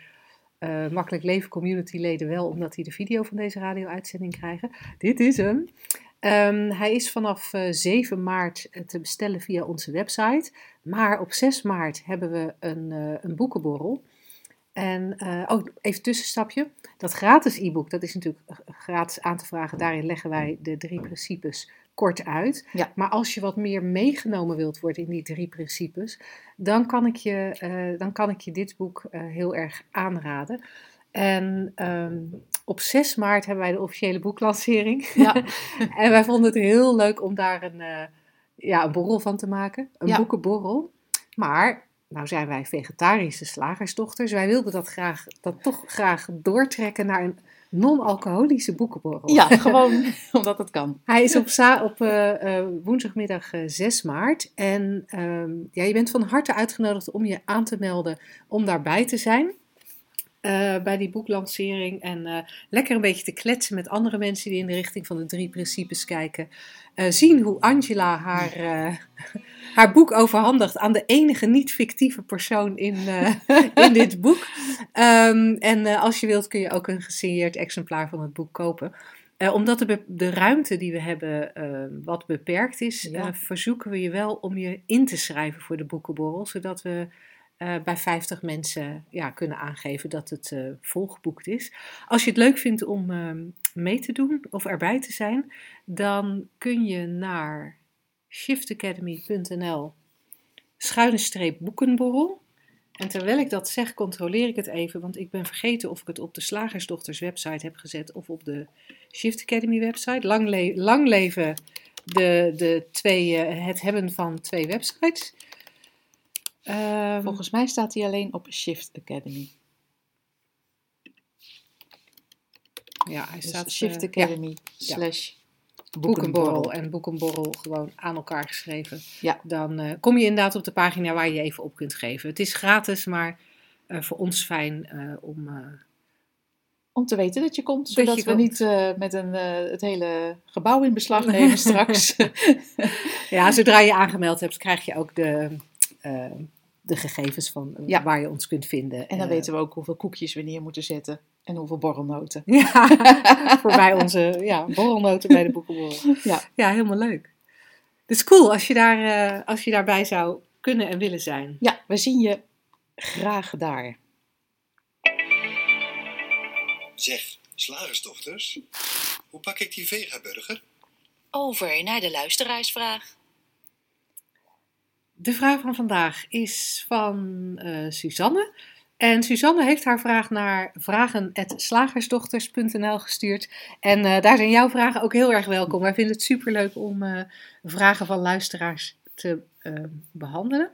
uh, 0.62 0.88
Makkelijk 0.88 1.24
Leven 1.24 1.48
community 1.48 1.96
leden 1.96 2.28
wel, 2.28 2.46
omdat 2.48 2.74
die 2.74 2.84
de 2.84 2.90
video 2.90 3.22
van 3.22 3.36
deze 3.36 3.58
radio-uitzending 3.58 4.36
krijgen. 4.36 4.70
Dit 4.98 5.20
is 5.20 5.36
hem. 5.36 5.56
Um, 5.56 6.70
hij 6.70 6.94
is 6.94 7.10
vanaf 7.10 7.52
uh, 7.52 7.68
eh, 7.68 7.74
7 7.74 8.22
maart 8.22 8.68
eh, 8.70 8.82
te 8.82 9.00
bestellen 9.00 9.40
via 9.40 9.64
onze 9.64 9.90
website. 9.90 10.52
Maar 10.82 11.20
op 11.20 11.32
6 11.32 11.62
maart 11.62 12.04
hebben 12.04 12.30
we 12.30 12.54
een, 12.60 12.90
een 13.22 13.36
boekenborrel. 13.36 14.02
En 14.72 15.14
oh, 15.48 15.66
even 15.80 16.02
tussenstapje. 16.02 16.68
Dat 16.96 17.12
gratis 17.12 17.58
e-book, 17.58 17.90
dat 17.90 18.02
is 18.02 18.14
natuurlijk 18.14 18.44
gratis 18.66 19.20
aan 19.20 19.36
te 19.36 19.46
vragen. 19.46 19.78
Daarin 19.78 20.06
leggen 20.06 20.30
wij 20.30 20.58
de 20.60 20.76
drie 20.76 21.00
principes 21.00 21.70
kort 21.94 22.24
uit. 22.24 22.68
Ja. 22.72 22.92
Maar 22.94 23.08
als 23.08 23.34
je 23.34 23.40
wat 23.40 23.56
meer 23.56 23.82
meegenomen 23.82 24.56
wilt 24.56 24.80
worden 24.80 25.02
in 25.02 25.10
die 25.10 25.22
drie 25.22 25.48
principes, 25.48 26.20
dan 26.56 26.86
kan 26.86 27.06
ik 27.06 27.16
je, 27.16 27.56
uh, 27.62 27.98
dan 27.98 28.12
kan 28.12 28.30
ik 28.30 28.40
je 28.40 28.52
dit 28.52 28.74
boek 28.76 29.04
uh, 29.10 29.20
heel 29.20 29.54
erg 29.54 29.82
aanraden. 29.90 30.64
En 31.10 31.72
um, 31.76 32.44
op 32.64 32.80
6 32.80 33.14
maart 33.14 33.46
hebben 33.46 33.64
wij 33.64 33.72
de 33.72 33.80
officiële 33.80 34.18
boeklancering. 34.18 35.06
Ja. 35.14 35.34
en 36.02 36.10
wij 36.10 36.24
vonden 36.24 36.44
het 36.44 36.62
heel 36.62 36.96
leuk 36.96 37.22
om 37.22 37.34
daar 37.34 37.62
een, 37.62 37.80
uh, 37.80 38.02
ja, 38.54 38.84
een 38.84 38.92
borrel 38.92 39.20
van 39.20 39.36
te 39.36 39.48
maken. 39.48 39.88
Een 39.98 40.08
ja. 40.08 40.16
boekenborrel. 40.16 40.92
Maar 41.34 41.86
nou 42.08 42.26
zijn 42.26 42.46
wij 42.46 42.64
vegetarische 42.64 43.44
slagersdochters. 43.44 44.32
Wij 44.32 44.46
wilden 44.46 44.72
dat, 44.72 44.88
graag, 44.88 45.24
dat 45.40 45.62
toch 45.62 45.82
graag 45.86 46.28
doortrekken 46.32 47.06
naar 47.06 47.22
een 47.22 47.38
non-alcoholische 47.72 48.74
boekenborrel. 48.74 49.30
Ja, 49.30 49.46
gewoon 49.46 50.04
omdat 50.32 50.58
het 50.58 50.70
kan. 50.70 51.00
Hij 51.04 51.22
is 51.22 51.36
op, 51.36 51.46
op 51.82 52.00
uh, 52.00 52.32
uh, 52.42 52.66
woensdagmiddag 52.84 53.52
uh, 53.52 53.62
eh, 53.62 53.68
6 53.68 54.02
maart. 54.02 54.52
En 54.54 55.04
ehm, 55.06 55.50
ja, 55.70 55.82
je 55.84 55.92
bent 55.92 56.10
van 56.10 56.22
harte 56.22 56.54
uitgenodigd 56.54 57.10
om 57.10 57.24
je 57.24 57.38
aan 57.44 57.64
te 57.64 57.76
melden 57.78 58.18
om 58.48 58.64
daarbij 58.64 59.04
te 59.04 59.16
zijn. 59.16 59.52
Bij 60.82 60.96
die 60.98 61.10
boeklancering 61.10 62.00
en 62.00 62.44
lekker 62.70 62.94
een 62.94 63.00
beetje 63.00 63.24
te 63.24 63.32
kletsen 63.32 63.74
met 63.74 63.88
andere 63.88 64.18
mensen 64.18 64.50
die 64.50 64.60
in 64.60 64.66
de 64.66 64.74
richting 64.74 65.06
van 65.06 65.16
de 65.16 65.26
drie 65.26 65.48
principes 65.48 66.04
kijken. 66.04 66.48
zien 67.08 67.40
hoe 67.40 67.60
Angela 67.60 68.16
haar, 68.16 68.52
haar 69.76 69.92
boek 69.92 70.12
overhandigt 70.12 70.78
aan 70.78 70.92
de 70.92 71.02
enige 71.06 71.46
niet-fictieve 71.46 72.22
persoon 72.22 72.76
in, 72.76 72.96
in 73.84 73.92
dit 73.92 74.20
boek. 74.20 74.46
Um, 74.94 75.56
en 75.56 75.86
als 75.86 76.20
je 76.20 76.26
wilt 76.26 76.48
kun 76.48 76.60
je 76.60 76.70
ook 76.70 76.88
een 76.88 77.02
gesigneerd 77.02 77.56
exemplaar 77.56 78.08
van 78.08 78.20
het 78.20 78.32
boek 78.32 78.52
kopen. 78.52 78.92
Omdat 79.52 79.78
de, 79.78 80.02
de, 80.06 80.30
ruimte 80.30 80.76
die 80.76 80.92
we 80.92 81.00
hebben 81.00 81.52
wat 82.04 82.26
beperkt 82.26 82.80
is, 82.80 83.02
ja. 83.02 83.34
verzoeken 83.34 83.90
we 83.90 84.00
je 84.00 84.10
wel 84.10 84.34
om 84.34 84.56
je 84.56 84.80
in 84.86 85.06
te 85.06 85.16
schrijven 85.16 85.60
voor 85.60 85.76
de 85.76 85.84
boekenborrel. 85.84 86.46
Zodat 86.46 86.82
we 86.82 87.06
bij 87.84 87.96
50 87.96 88.42
mensen 88.42 89.04
ja, 89.08 89.30
kunnen 89.30 89.58
aangeven 89.58 90.10
dat 90.10 90.30
het 90.30 90.56
volgeboekt 90.80 91.46
is. 91.46 91.72
Als 92.08 92.24
je 92.24 92.30
het 92.30 92.38
leuk 92.38 92.58
vindt 92.58 92.84
om 92.84 93.10
ehm, 93.10 93.44
mee 93.74 94.00
te 94.00 94.12
doen 94.12 94.44
of 94.50 94.64
erbij 94.64 95.00
te 95.00 95.12
zijn, 95.12 95.52
dan 95.84 96.48
kun 96.58 96.84
je 96.84 97.06
naar 97.06 97.76
shiftacademy.nl 98.28 99.92
schuine 100.76 101.18
streep 101.18 101.56
boekenborrel. 101.60 102.40
En 102.92 103.08
terwijl 103.08 103.38
ik 103.38 103.50
dat 103.50 103.68
zeg, 103.68 103.94
controleer 103.94 104.48
ik 104.48 104.56
het 104.56 104.66
even, 104.66 105.00
want 105.00 105.16
ik 105.16 105.30
ben 105.30 105.46
vergeten 105.46 105.90
of 105.90 106.00
ik 106.00 106.06
het 106.06 106.18
op 106.18 106.34
de 106.34 106.40
Slagersdochters 106.40 107.18
website 107.18 107.66
heb 107.66 107.76
gezet 107.76 108.12
of 108.12 108.30
op 108.30 108.44
de 108.44 108.66
Shift 109.12 109.42
Academy 109.42 109.78
website. 109.78 110.26
Lang, 110.26 110.74
lang 110.74 111.08
leven 111.08 111.54
de, 112.04 112.52
de 112.56 112.86
twee, 112.90 113.30
uh, 113.30 113.66
het 113.66 113.80
hebben 113.80 114.12
van 114.12 114.40
twee 114.40 114.66
websites. 114.66 115.34
Um, 116.64 117.22
Volgens 117.22 117.50
mij 117.50 117.66
staat 117.66 117.94
hij 117.94 118.04
alleen 118.04 118.34
op 118.34 118.46
Shift 118.50 118.90
Academy. 119.00 119.48
Ja, 123.08 123.24
hij 123.28 123.40
dus 123.40 123.48
staat 123.48 123.70
Shift 123.70 124.02
uh, 124.02 124.08
Academy 124.08 124.56
ja. 124.76 124.94
slash 124.94 125.32
boekenborrel 126.00 126.72
en 126.72 126.90
boekenborrel 126.90 127.54
gewoon 127.60 127.92
aan 127.94 128.16
elkaar 128.16 128.46
geschreven. 128.46 129.00
Ja. 129.20 129.40
Dan 129.42 129.80
uh, 129.80 129.92
kom 130.00 130.18
je 130.18 130.24
inderdaad 130.24 130.54
op 130.54 130.64
de 130.64 130.72
pagina 130.72 131.12
waar 131.12 131.28
je 131.28 131.40
even 131.40 131.64
op 131.64 131.74
kunt 131.74 131.94
geven. 131.94 132.28
Het 132.28 132.40
is 132.40 132.54
gratis, 132.54 133.04
maar 133.04 133.38
uh, 133.88 134.02
voor 134.02 134.16
ons 134.16 134.44
fijn 134.44 134.88
om. 135.20 135.48
om 136.92 137.06
te 137.06 137.16
weten 137.16 137.42
dat 137.42 137.56
je 137.56 137.62
komt, 137.62 137.88
zodat 137.88 138.16
je 138.16 138.22
we 138.22 138.28
komt. 138.28 138.38
niet 138.38 138.58
met 138.98 139.12
een, 139.12 139.32
het 139.70 139.80
hele 139.80 140.36
gebouw 140.44 140.82
in 140.82 140.94
beslag 140.94 141.26
nemen 141.26 141.58
straks. 141.58 142.16
ja, 143.30 143.52
zodra 143.52 143.80
je 143.80 143.94
aangemeld 143.94 144.40
hebt, 144.40 144.56
krijg 144.56 144.84
je 144.84 144.94
ook 144.94 145.14
de, 145.14 145.56
de 146.80 146.96
gegevens 146.96 147.50
van 147.50 147.74
ja. 147.86 148.02
waar 148.02 148.20
je 148.20 148.30
ons 148.30 148.46
kunt 148.46 148.66
vinden. 148.66 149.08
En 149.08 149.18
dan 149.18 149.28
weten 149.28 149.52
we 149.52 149.58
ook 149.58 149.74
hoeveel 149.74 149.96
koekjes 149.96 150.34
we 150.34 150.42
neer 150.42 150.62
moeten 150.62 150.82
zetten. 150.82 151.20
En 151.44 151.56
hoeveel 151.56 151.78
borrelnoten. 151.78 152.42
Ja, 152.46 152.88
voor 153.62 153.92
onze 154.02 154.38
ja, 154.40 154.64
borrelnoten 154.64 155.28
bij 155.28 155.42
de 155.42 155.50
boekenborrel. 155.50 156.14
Ja. 156.22 156.42
ja, 156.54 156.70
helemaal 156.70 156.98
leuk. 156.98 157.30
Het 158.06 158.16
is 158.16 158.24
cool 158.24 158.52
als 158.52 158.66
je, 158.66 158.74
daar, 158.74 158.98
uh, 159.38 159.46
als 159.46 159.64
je 159.64 159.70
daarbij 159.70 160.04
zou 160.04 160.40
kunnen 160.60 160.88
en 160.88 160.98
willen 160.98 161.20
zijn. 161.20 161.56
Ja, 161.60 161.80
we 161.86 161.96
zien 161.96 162.20
je 162.20 162.40
graag 162.96 163.50
daar. 163.58 163.98
Zeg, 166.94 167.36
slagersdochters, 167.54 168.60
hoe 169.30 169.40
pak 169.40 169.58
ik 169.58 169.74
die 169.74 169.86
vegaburger? 169.86 170.62
Over 171.30 171.82
naar 171.82 172.00
de 172.00 172.10
luisteraarsvraag. 172.10 173.16
De 175.22 175.32
vraag 175.32 175.60
van 175.60 175.74
vandaag 175.74 176.24
is 176.28 176.84
van 176.88 177.58
uh, 177.64 177.86
Suzanne. 177.88 178.52
En 178.96 179.22
Suzanne 179.22 179.64
heeft 179.64 179.84
haar 179.84 180.00
vraag 180.00 180.30
naar 180.30 180.70
vragen.slagersdochters.nl 180.74 182.98
gestuurd. 182.98 183.48
En 183.80 183.98
uh, 183.98 184.20
daar 184.20 184.36
zijn 184.36 184.50
jouw 184.50 184.68
vragen 184.68 185.02
ook 185.02 185.12
heel 185.12 185.32
erg 185.32 185.46
welkom. 185.46 185.80
Wij 185.80 185.94
vinden 185.94 186.12
het 186.12 186.22
superleuk 186.22 186.76
om 186.76 187.02
uh, 187.02 187.20
vragen 187.62 188.06
van 188.06 188.18
luisteraars 188.18 188.96
te 189.14 189.38
behandelen. 190.12 190.70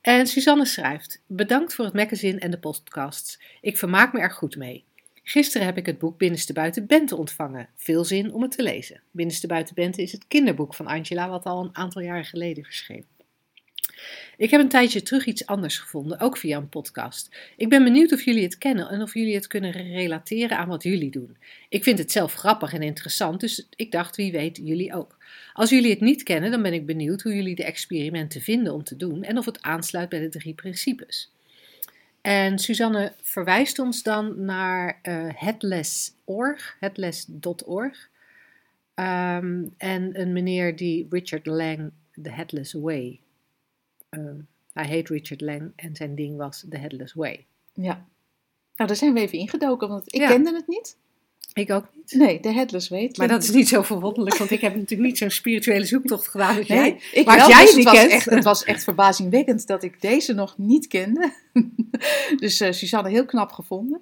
En 0.00 0.26
Suzanne 0.26 0.66
schrijft: 0.66 1.22
Bedankt 1.26 1.74
voor 1.74 1.84
het 1.84 1.94
magazine 1.94 2.38
en 2.38 2.50
de 2.50 2.58
podcasts. 2.58 3.40
Ik 3.60 3.78
vermaak 3.78 4.12
me 4.12 4.20
er 4.20 4.30
goed 4.30 4.56
mee. 4.56 4.84
Gisteren 5.22 5.66
heb 5.66 5.76
ik 5.76 5.86
het 5.86 5.98
boek 5.98 6.18
Binnenste 6.18 6.52
Buiten 6.52 6.86
Bente 6.86 7.16
ontvangen. 7.16 7.68
Veel 7.76 8.04
zin 8.04 8.32
om 8.32 8.42
het 8.42 8.50
te 8.50 8.62
lezen. 8.62 9.00
Binnenste 9.10 9.46
Buiten 9.46 9.74
Bente 9.74 10.02
is 10.02 10.12
het 10.12 10.28
kinderboek 10.28 10.74
van 10.74 10.86
Angela, 10.86 11.28
wat 11.28 11.44
al 11.44 11.64
een 11.64 11.76
aantal 11.76 12.02
jaren 12.02 12.24
geleden 12.24 12.64
verscheen. 12.64 13.06
Ik 14.36 14.50
heb 14.50 14.60
een 14.60 14.68
tijdje 14.68 15.02
terug 15.02 15.24
iets 15.24 15.46
anders 15.46 15.78
gevonden, 15.78 16.20
ook 16.20 16.36
via 16.36 16.56
een 16.56 16.68
podcast. 16.68 17.36
Ik 17.56 17.68
ben 17.68 17.84
benieuwd 17.84 18.12
of 18.12 18.24
jullie 18.24 18.42
het 18.42 18.58
kennen 18.58 18.88
en 18.88 19.02
of 19.02 19.14
jullie 19.14 19.34
het 19.34 19.46
kunnen 19.46 19.72
relateren 19.72 20.58
aan 20.58 20.68
wat 20.68 20.82
jullie 20.82 21.10
doen. 21.10 21.36
Ik 21.68 21.82
vind 21.82 21.98
het 21.98 22.12
zelf 22.12 22.34
grappig 22.34 22.72
en 22.72 22.82
interessant, 22.82 23.40
dus 23.40 23.68
ik 23.76 23.90
dacht 23.90 24.16
wie 24.16 24.32
weet 24.32 24.60
jullie 24.62 24.94
ook. 24.94 25.16
Als 25.52 25.70
jullie 25.70 25.90
het 25.90 26.00
niet 26.00 26.22
kennen, 26.22 26.50
dan 26.50 26.62
ben 26.62 26.72
ik 26.72 26.86
benieuwd 26.86 27.22
hoe 27.22 27.34
jullie 27.34 27.54
de 27.54 27.64
experimenten 27.64 28.40
vinden 28.40 28.72
om 28.72 28.84
te 28.84 28.96
doen 28.96 29.22
en 29.22 29.38
of 29.38 29.44
het 29.44 29.62
aansluit 29.62 30.08
bij 30.08 30.20
de 30.20 30.28
drie 30.28 30.54
principes. 30.54 31.32
En 32.20 32.58
Suzanne 32.58 33.12
verwijst 33.22 33.78
ons 33.78 34.02
dan 34.02 34.44
naar 34.44 34.98
uh, 35.02 35.28
headless.org, 35.34 36.76
headless.org. 36.80 38.08
Ehm, 38.94 39.64
en 39.76 40.20
een 40.20 40.32
meneer 40.32 40.76
die 40.76 41.06
Richard 41.10 41.46
Lang, 41.46 41.90
The 42.22 42.30
Headless 42.30 42.72
Way. 42.72 43.20
Ehm, 44.18 44.34
hij 44.72 44.86
heet 44.86 45.08
Richard 45.08 45.40
Lang 45.40 45.72
en 45.76 45.96
zijn 45.96 46.14
ding 46.14 46.36
was 46.36 46.64
The 46.70 46.76
Headless 46.78 47.12
Way. 47.14 47.44
Ja. 47.74 48.06
Nou, 48.76 48.88
daar 48.88 48.96
zijn 48.96 49.12
we 49.14 49.20
even 49.20 49.38
ingedoken, 49.38 49.88
want 49.88 50.14
ik 50.14 50.20
Ja. 50.20 50.28
kende 50.28 50.54
het 50.54 50.66
niet. 50.68 50.96
Ik 51.52 51.70
ook 51.70 51.88
niet. 51.94 52.12
Nee, 52.12 52.40
de 52.40 52.52
Headless 52.52 52.88
Way. 52.88 53.10
Maar 53.16 53.28
dat 53.28 53.42
is 53.42 53.50
niet 53.50 53.68
zo 53.68 53.82
verwonderlijk, 53.82 54.36
want 54.36 54.50
ik 54.50 54.60
heb 54.60 54.74
natuurlijk 54.74 55.08
niet 55.08 55.18
zo'n 55.18 55.30
spirituele 55.30 55.84
zoektocht 55.84 56.28
gedaan 56.28 56.56
als 56.58 56.66
Nee, 56.68 56.78
jij. 56.78 57.00
ik 57.12 57.26
Maar 57.26 57.36
wel, 57.36 57.48
jij 57.48 57.64
dus 57.64 57.74
het 57.74 57.84
was 57.84 57.92
kent- 57.94 58.10
Echt, 58.10 58.24
het 58.24 58.44
was 58.44 58.64
echt 58.64 58.84
verbazingwekkend 58.84 59.66
dat 59.66 59.82
ik 59.82 60.00
deze 60.00 60.32
nog 60.32 60.58
niet 60.58 60.86
kende. 60.86 61.32
dus 62.36 62.60
eh, 62.60 62.72
Suzanne 62.72 63.10
heel 63.10 63.24
knap 63.26 63.52
gevonden. 63.52 64.00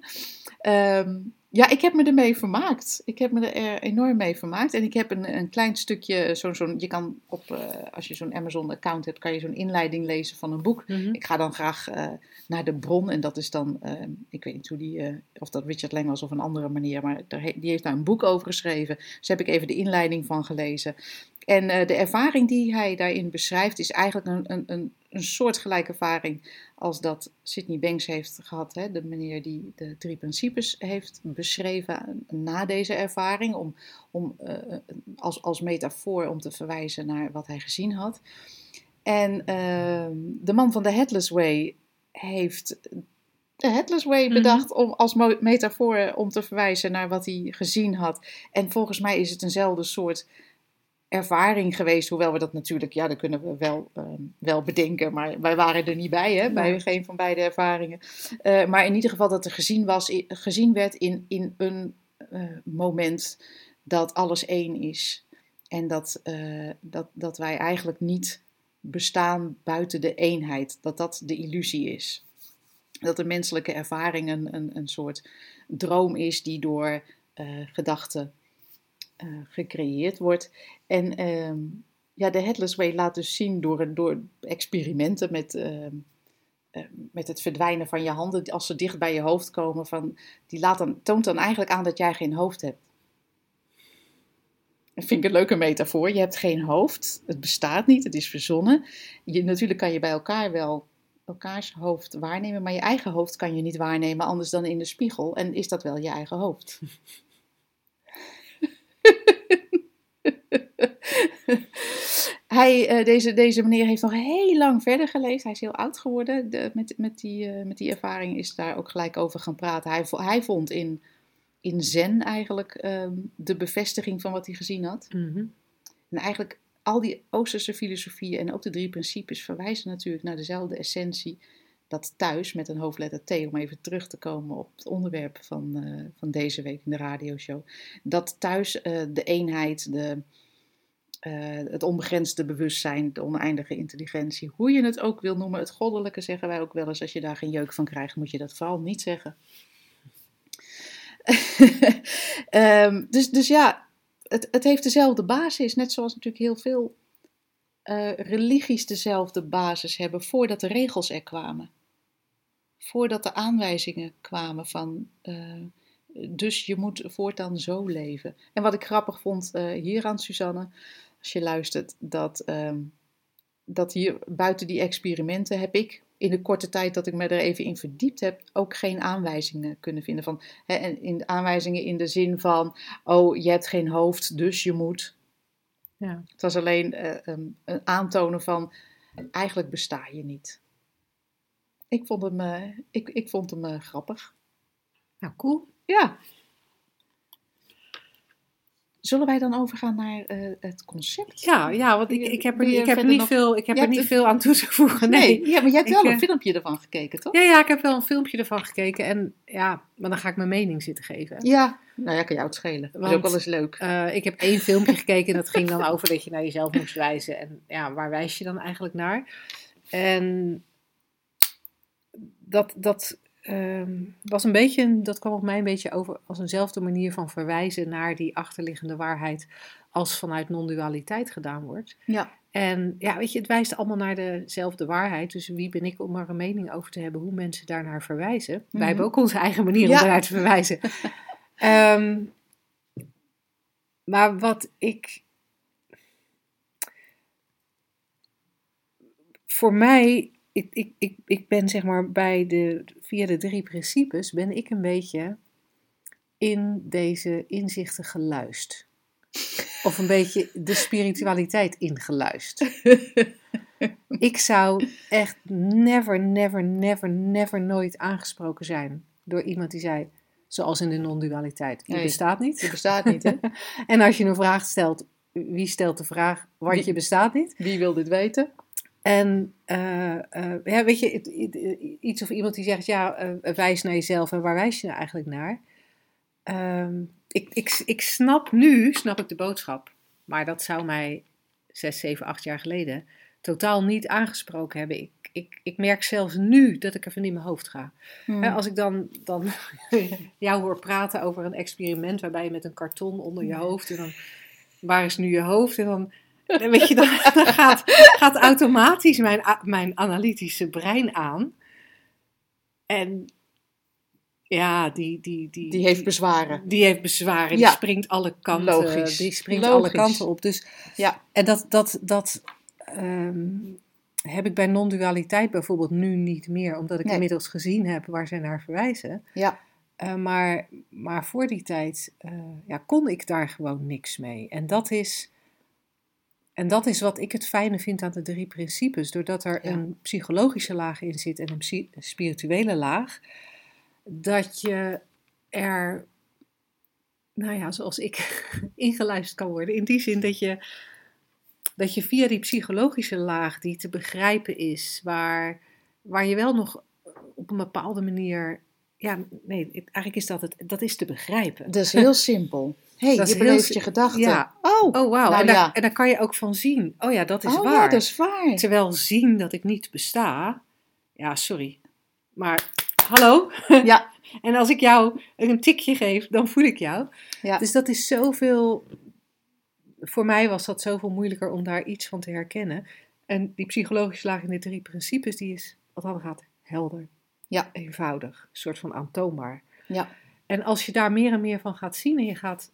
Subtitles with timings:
[0.59, 1.15] Ehm,
[1.55, 3.01] ja, ik heb me ermee vermaakt.
[3.05, 4.73] Ik heb me er enorm mee vermaakt.
[4.73, 8.13] En ik heb een, een klein stukje, zo'n, zo'n, je kan op, eh, als je
[8.13, 10.83] zo'n Amazon-account hebt, kan je zo'n inleiding lezen van een boek.
[10.87, 11.13] Mhm.
[11.13, 12.07] Ik ga dan graag eh,
[12.47, 13.91] naar de bron en dat is dan, eh,
[14.29, 17.21] ik weet niet hoe die, of dat Richard Lang was of een andere manier, maar
[17.55, 18.95] die heeft daar een boek over geschreven.
[18.95, 20.95] Dus heb ik even de inleiding van gelezen.
[21.45, 26.41] En de ervaring die hij daarin beschrijft is eigenlijk een, een, een, een soortgelijke ervaring
[26.83, 28.75] als dat Sidney Banks heeft gehad.
[28.75, 28.91] Hè?
[28.91, 33.75] De meneer die de drie principes heeft beschreven na deze ervaring, om,
[34.11, 34.77] om, eh,
[35.15, 38.21] als, als metafoor om te verwijzen naar wat hij gezien had.
[39.03, 41.75] En ehm, de man van de Headless Way
[42.11, 42.77] heeft
[43.55, 44.33] de Headless Way Mhm.
[44.33, 48.25] bedacht om, als metafoor om te verwijzen naar wat hij gezien had.
[48.51, 50.27] En volgens mij is het eenzelfde soort
[51.13, 55.39] ervaring geweest, hoewel we dat natuurlijk, ja, dat kunnen we wel, ehm, wel bedenken, maar
[55.41, 57.99] wij waren er niet bij, hè, bij geen van beide ervaringen.
[58.41, 62.41] Eh, maar in ieder geval dat er gezien, was, gezien werd in, in een eh,
[62.63, 63.37] moment
[63.83, 65.25] dat alles één is.
[65.67, 68.41] En dat, eh, dat, dat wij eigenlijk niet
[68.79, 72.25] bestaan buiten de eenheid, dat dat de illusie is.
[72.91, 75.29] Dat de menselijke ervaring een, een, een soort
[75.67, 77.03] droom is die door
[77.73, 78.33] gedachten
[79.15, 80.51] eh, gecreëerd wordt.
[80.87, 81.57] En ehm,
[82.13, 85.95] ja, de Headless Way laat dus zien door, door experimenten met, ehm,
[86.71, 90.17] eh, met het verdwijnen van je handen, als ze dicht bij je hoofd komen, van,
[90.47, 92.81] die laat dan, toont dan eigenlijk aan dat jij geen hoofd hebt.
[94.93, 96.09] Dat vind ik een leuke metafoor.
[96.09, 98.85] Je hebt geen hoofd, het bestaat niet, het is verzonnen.
[99.23, 100.87] Je, natuurlijk kan je bij elkaar wel
[101.25, 104.85] elkaars hoofd waarnemen, maar je eigen hoofd kan je niet waarnemen anders dan in de
[104.85, 105.35] spiegel.
[105.35, 106.79] En is dat wel je eigen hoofd?
[112.47, 115.43] Hij, eh, deze, deze meneer heeft nog heel lang verder geleefd.
[115.43, 116.49] Hij is heel oud geworden.
[116.49, 119.91] De, met, met, die, eh, met die ervaring is daar ook gelijk over gaan praten.
[119.91, 121.01] Hij, hij vond in,
[121.61, 125.07] in Zen eigenlijk ehm, de bevestiging van wat hij gezien had.
[125.09, 125.45] Mhm.
[126.09, 130.77] En eigenlijk al die Oosterse filosofieën en ook de drie principes verwijzen natuurlijk naar dezelfde
[130.77, 131.39] essentie.
[131.87, 135.75] Dat thuis met een hoofdletter T, om even terug te komen op het onderwerp van,
[135.75, 137.61] eh, van deze week in de radioshow.
[138.03, 140.21] Dat thuis eh, de eenheid, de,
[141.19, 141.31] eh,
[141.71, 146.47] het onbegrensde bewustzijn, de oneindige intelligentie, hoe je het ook wil noemen, het goddelijke zeggen
[146.47, 147.01] wij ook wel eens.
[147.01, 149.35] Als je daar geen jeuk van krijgt, moet je dat vooral niet zeggen.
[152.49, 153.87] Ehm, dus, dus ja,
[154.23, 156.95] het, het heeft dezelfde basis, net zoals natuurlijk heel veel
[157.83, 161.69] eh, religies dezelfde basis hebben voordat de regels er kwamen.
[162.77, 165.61] Voordat de aanwijzingen kwamen van, eh,
[166.29, 168.35] dus je moet voortaan zo leven.
[168.53, 170.67] En wat ik grappig vond eh, hier aan Suzanne,
[171.19, 172.79] als je luistert, dat, ehm,
[173.65, 177.39] dat hier buiten die experimenten heb ik in de korte tijd dat ik me er
[177.39, 180.23] even in verdiept heb, ook geen aanwijzingen kunnen vinden.
[180.23, 184.71] Van, hè, in aanwijzingen in de zin van, oh, je hebt geen hoofd, dus je
[184.71, 185.15] moet.
[186.03, 186.23] Ja.
[186.25, 188.73] Het was alleen eh, een, een aantonen van,
[189.31, 190.61] eigenlijk besta je niet.
[191.87, 194.35] Ik vond hem, eh, ik, ik vond hem eh, grappig.
[195.19, 195.73] Nou, cool.
[195.85, 196.17] Ja.
[199.03, 201.41] Zullen wij dan overgaan naar eh, het concept?
[201.41, 203.77] Ja, ja want ik, ik heb er, ik heb er niet, nog- veel, ik heb
[203.77, 205.09] er niet veel aan toe te voegen.
[205.09, 205.47] Nee.
[205.47, 207.33] ja, maar jij hebt wel Ik, een eh, filmpje ervan gekeken, toch?
[207.33, 209.05] Ja, ja, ik heb wel een filmpje ervan gekeken.
[209.05, 211.37] En ja, maar dan ga ik mijn mening zitten geven.
[211.45, 211.79] Ja.
[211.95, 212.89] Nou ja, kan jou het schelen.
[212.93, 213.75] Dat is ook wel eens leuk.
[213.75, 216.73] Eh, ik heb één filmpje gekeken en dat ging dan over dat je naar jezelf
[216.73, 217.39] moest wijzen.
[217.39, 219.23] En ja, waar wijs je dan eigenlijk naar?
[219.89, 220.63] En
[222.39, 226.81] dat, dat ehm, was een beetje, dat kwam op mij een beetje over als eenzelfde
[226.81, 229.47] manier van verwijzen naar die achterliggende waarheid
[229.89, 231.97] als vanuit non-dualiteit gedaan wordt.
[232.05, 232.31] Ja.
[232.51, 235.31] En ja, weet je, het wijst allemaal naar dezelfde waarheid.
[235.31, 238.65] Dus wie ben ik om er een mening over te hebben hoe mensen daarnaar verwijzen?
[238.67, 238.77] Mhm.
[238.77, 240.79] Wij hebben ook onze eigen manier om daarnaar te verwijzen.
[241.55, 242.19] Ehm,
[244.03, 245.21] maar wat ik.
[249.45, 254.31] Voor mij, ik, ik, ik, ik ben zeg maar bij de, via de drie principes,
[254.31, 255.37] ben ik een beetje
[256.37, 258.87] in deze inzichten geluisterd.
[259.83, 262.81] Of een beetje de spiritualiteit ingeluisterd.
[264.07, 270.09] Ik zou echt never, never, never, never nooit aangesproken zijn door iemand die zei:
[270.47, 271.85] Zoals in de non-dualiteit.
[271.85, 272.59] Die Nee, bestaat niet.
[272.59, 273.33] Die bestaat niet, hè?
[273.93, 277.53] En als je een vraag stelt, wie stelt de vraag, want Wie- je bestaat niet?
[277.57, 278.51] Wie wil dit weten?
[279.03, 281.27] En eh, eh, ja, weet je, het-
[281.99, 284.97] iets of iemand die zegt, ja, eh, wijs naar jezelf en waar wijs je nou
[284.99, 285.61] eigenlijk naar?
[286.43, 289.91] Ehm, ik, ik, ik snap nu, snap ik de boodschap,
[290.25, 291.23] maar dat zou mij
[291.67, 293.05] zes, zeven, acht jaar geleden
[293.41, 294.99] totaal niet aangesproken hebben.
[295.01, 297.91] Ik, ik, ik merk zelfs nu dat ik even in mijn hoofd ga.
[298.25, 298.43] Hmm.
[298.43, 299.45] Als ik dan, dan
[300.37, 303.97] jou hoor praten over een experiment waarbij je met een karton onder je hoofd en
[303.97, 304.11] dan,
[304.79, 305.77] waar is nu je hoofd?
[305.77, 306.11] En dan
[306.45, 307.07] weet je, dan,
[307.43, 307.83] dan gaat,
[308.17, 311.53] gaat automatisch mijn, mijn analytische brein aan.
[312.85, 313.25] En
[314.43, 316.67] ja, die, die, die, Die heeft bezwaren.
[316.67, 317.67] die heeft bezwaren, Ja.
[317.67, 319.17] die springt alle kanten, Logisch.
[319.17, 319.79] die springt Logisch.
[319.79, 320.41] alle kanten op.
[320.41, 321.21] Dus, Ja.
[321.31, 322.43] En dat, dat, dat
[322.77, 323.47] ehm,
[324.21, 327.13] heb ik bij non-dualiteit bijvoorbeeld nu niet meer, omdat ik Nee.
[327.13, 329.23] inmiddels gezien heb waar zij naar verwijzen.
[329.33, 329.59] Ja.
[329.95, 332.31] Eh, maar, maar voor die tijd eh,
[332.67, 334.49] ja, kon ik daar gewoon niks mee.
[334.49, 335.31] En dat is.
[336.53, 339.11] En dat is wat ik het fijne vind aan de drie principes.
[339.11, 339.71] Doordat er Ja.
[339.71, 343.19] een psychologische laag in zit en een spirituele laag,
[344.03, 344.99] dat je
[345.49, 346.05] er,
[347.33, 348.43] nou ja, zoals ik,
[348.75, 349.75] ingeluisterd kan worden.
[349.75, 350.65] In die zin dat je,
[351.75, 355.59] dat je via die psychologische laag, die te begrijpen is, waar,
[356.01, 356.83] waar je wel nog
[357.35, 358.59] op een bepaalde manier.
[358.97, 361.71] Ja, nee, eigenlijk is dat het, dat is te begrijpen.
[361.71, 362.75] Dat is heel simpel.
[363.03, 364.19] hey, Dat je beleeft je gedachten.
[364.21, 364.53] Ja.
[364.61, 365.29] Oh, Oh, wauw.
[365.29, 365.73] Nou en, daar, ja.
[365.73, 366.95] en daar kan je ook van zien.
[366.99, 367.73] Oh ja, dat is oh waar.
[367.73, 368.55] ja, dat is waar.
[368.55, 370.61] Terwijl zien dat ik niet besta.
[371.13, 371.79] Ja, sorry.
[372.33, 372.69] Maar
[373.07, 373.51] hallo.
[373.83, 374.11] Ja.
[374.41, 377.07] En als ik jou een tikje geef, dan voel ik jou.
[377.41, 377.57] Ja.
[377.57, 378.87] Dus dat is zoveel.
[379.99, 382.87] Voor mij was dat zoveel moeilijker om daar iets van te herkennen.
[383.25, 387.07] En die psychologische laag in de drie principes, die is, wat dan gaat, helder.
[387.47, 387.69] Ja.
[387.71, 388.41] Eenvoudig.
[388.41, 389.61] Een soort van aantoonbaar.
[389.87, 390.09] Ja.
[390.45, 392.71] En als je daar meer en meer van gaat zien en je gaat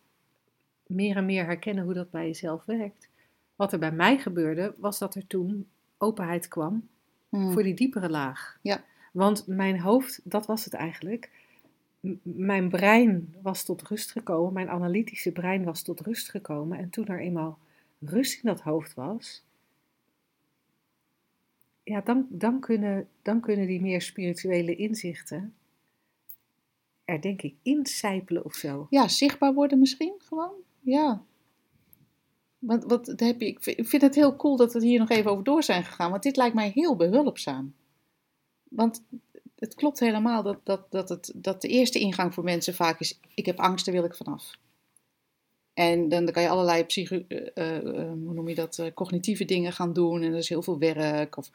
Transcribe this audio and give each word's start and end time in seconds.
meer 0.90 1.16
en 1.16 1.26
meer 1.26 1.46
herkennen 1.46 1.84
hoe 1.84 1.94
dat 1.94 2.12
bij 2.12 2.26
jezelf 2.26 2.66
werkt. 2.66 3.10
Wat 3.56 3.74
er 3.74 3.80
bij 3.80 3.92
mij 3.92 4.18
gebeurde, 4.18 4.74
was 4.78 5.00
dat 5.00 5.16
er 5.16 5.28
toen 5.28 5.68
openheid 5.98 6.48
kwam 6.48 6.88
Hmm. 7.30 7.52
voor 7.52 7.64
die 7.64 7.74
diepere 7.74 8.10
laag. 8.10 8.60
Ja. 8.62 8.84
Want 9.14 9.48
mijn 9.48 9.80
hoofd, 9.80 10.22
dat 10.24 10.46
was 10.46 10.66
het 10.66 10.74
eigenlijk. 10.74 11.30
M- 12.00 12.14
mijn 12.24 12.70
brein 12.70 13.36
was 13.42 13.64
tot 13.64 13.82
rust 13.82 14.12
gekomen, 14.12 14.54
mijn 14.54 14.70
analytische 14.70 15.32
brein 15.32 15.64
was 15.64 15.82
tot 15.82 16.00
rust 16.00 16.30
gekomen. 16.30 16.78
En 16.78 16.90
toen 16.90 17.06
er 17.06 17.20
eenmaal 17.20 17.60
rust 18.00 18.34
in 18.44 18.50
dat 18.50 18.62
hoofd 18.62 18.94
was, 18.94 19.44
ja, 21.84 22.02
dan, 22.02 22.26
dan, 22.30 22.60
kunnen, 22.60 23.08
dan 23.22 23.40
kunnen 23.40 23.68
die 23.68 23.82
meer 23.82 24.02
spirituele 24.02 24.76
inzichten 24.76 25.54
er 27.06 27.22
denk 27.22 27.42
ik 27.42 27.56
incijpelen 27.62 28.46
of 28.46 28.54
zo. 28.54 28.88
Ja, 28.90 29.08
zichtbaar 29.08 29.54
worden 29.54 29.80
misschien 29.80 30.14
gewoon. 30.18 30.54
Ja. 30.90 31.24
Want 32.60 32.84
wat 32.84 33.06
dat 33.06 33.20
heb 33.20 33.40
je, 33.42 33.48
ik 33.48 33.88
vind- 33.88 34.02
het 34.02 34.16
heel 34.16 34.36
cool 34.36 34.56
dat 34.56 34.74
we 34.74 34.86
hier 34.86 35.00
nog 35.00 35.10
even 35.10 35.32
over 35.32 35.44
door 35.44 35.64
zijn 35.64 35.84
gegaan. 35.84 36.12
Want 36.12 36.24
dit 36.24 36.38
lijkt 36.38 36.56
mij 36.56 36.72
heel 36.74 36.96
behulpzaam. 36.96 37.74
Want 38.64 39.04
het 39.56 39.76
klopt 39.76 40.00
helemaal 40.00 40.44
dat, 40.44 40.60
dat, 40.64 40.86
dat, 40.92 41.10
het, 41.10 41.32
dat 41.36 41.62
de 41.62 41.68
eerste 41.68 42.00
ingang 42.00 42.34
voor 42.34 42.44
mensen 42.44 42.74
vaak 42.74 43.00
is: 43.00 43.20
ik 43.34 43.46
heb 43.46 43.60
angst, 43.60 43.86
daar 43.86 43.96
wil 43.96 44.04
ik 44.04 44.16
vanaf. 44.16 44.58
En 45.74 46.10
dan, 46.10 46.32
kan 46.32 46.44
je 46.44 46.50
allerlei 46.50 46.84
psycho, 46.86 47.24
eh, 47.28 47.48
eh, 47.54 47.78
eh, 47.78 48.12
hoe 48.12 48.34
noem 48.34 48.48
je 48.50 48.56
dat, 48.56 48.92
cognitieve 48.94 49.46
dingen 49.46 49.74
gaan 49.74 49.94
doen. 49.94 50.22
En 50.22 50.32
er 50.32 50.38
is 50.38 50.50
heel 50.50 50.62
veel 50.62 50.80
werk. 50.80 51.38
Of, 51.38 51.50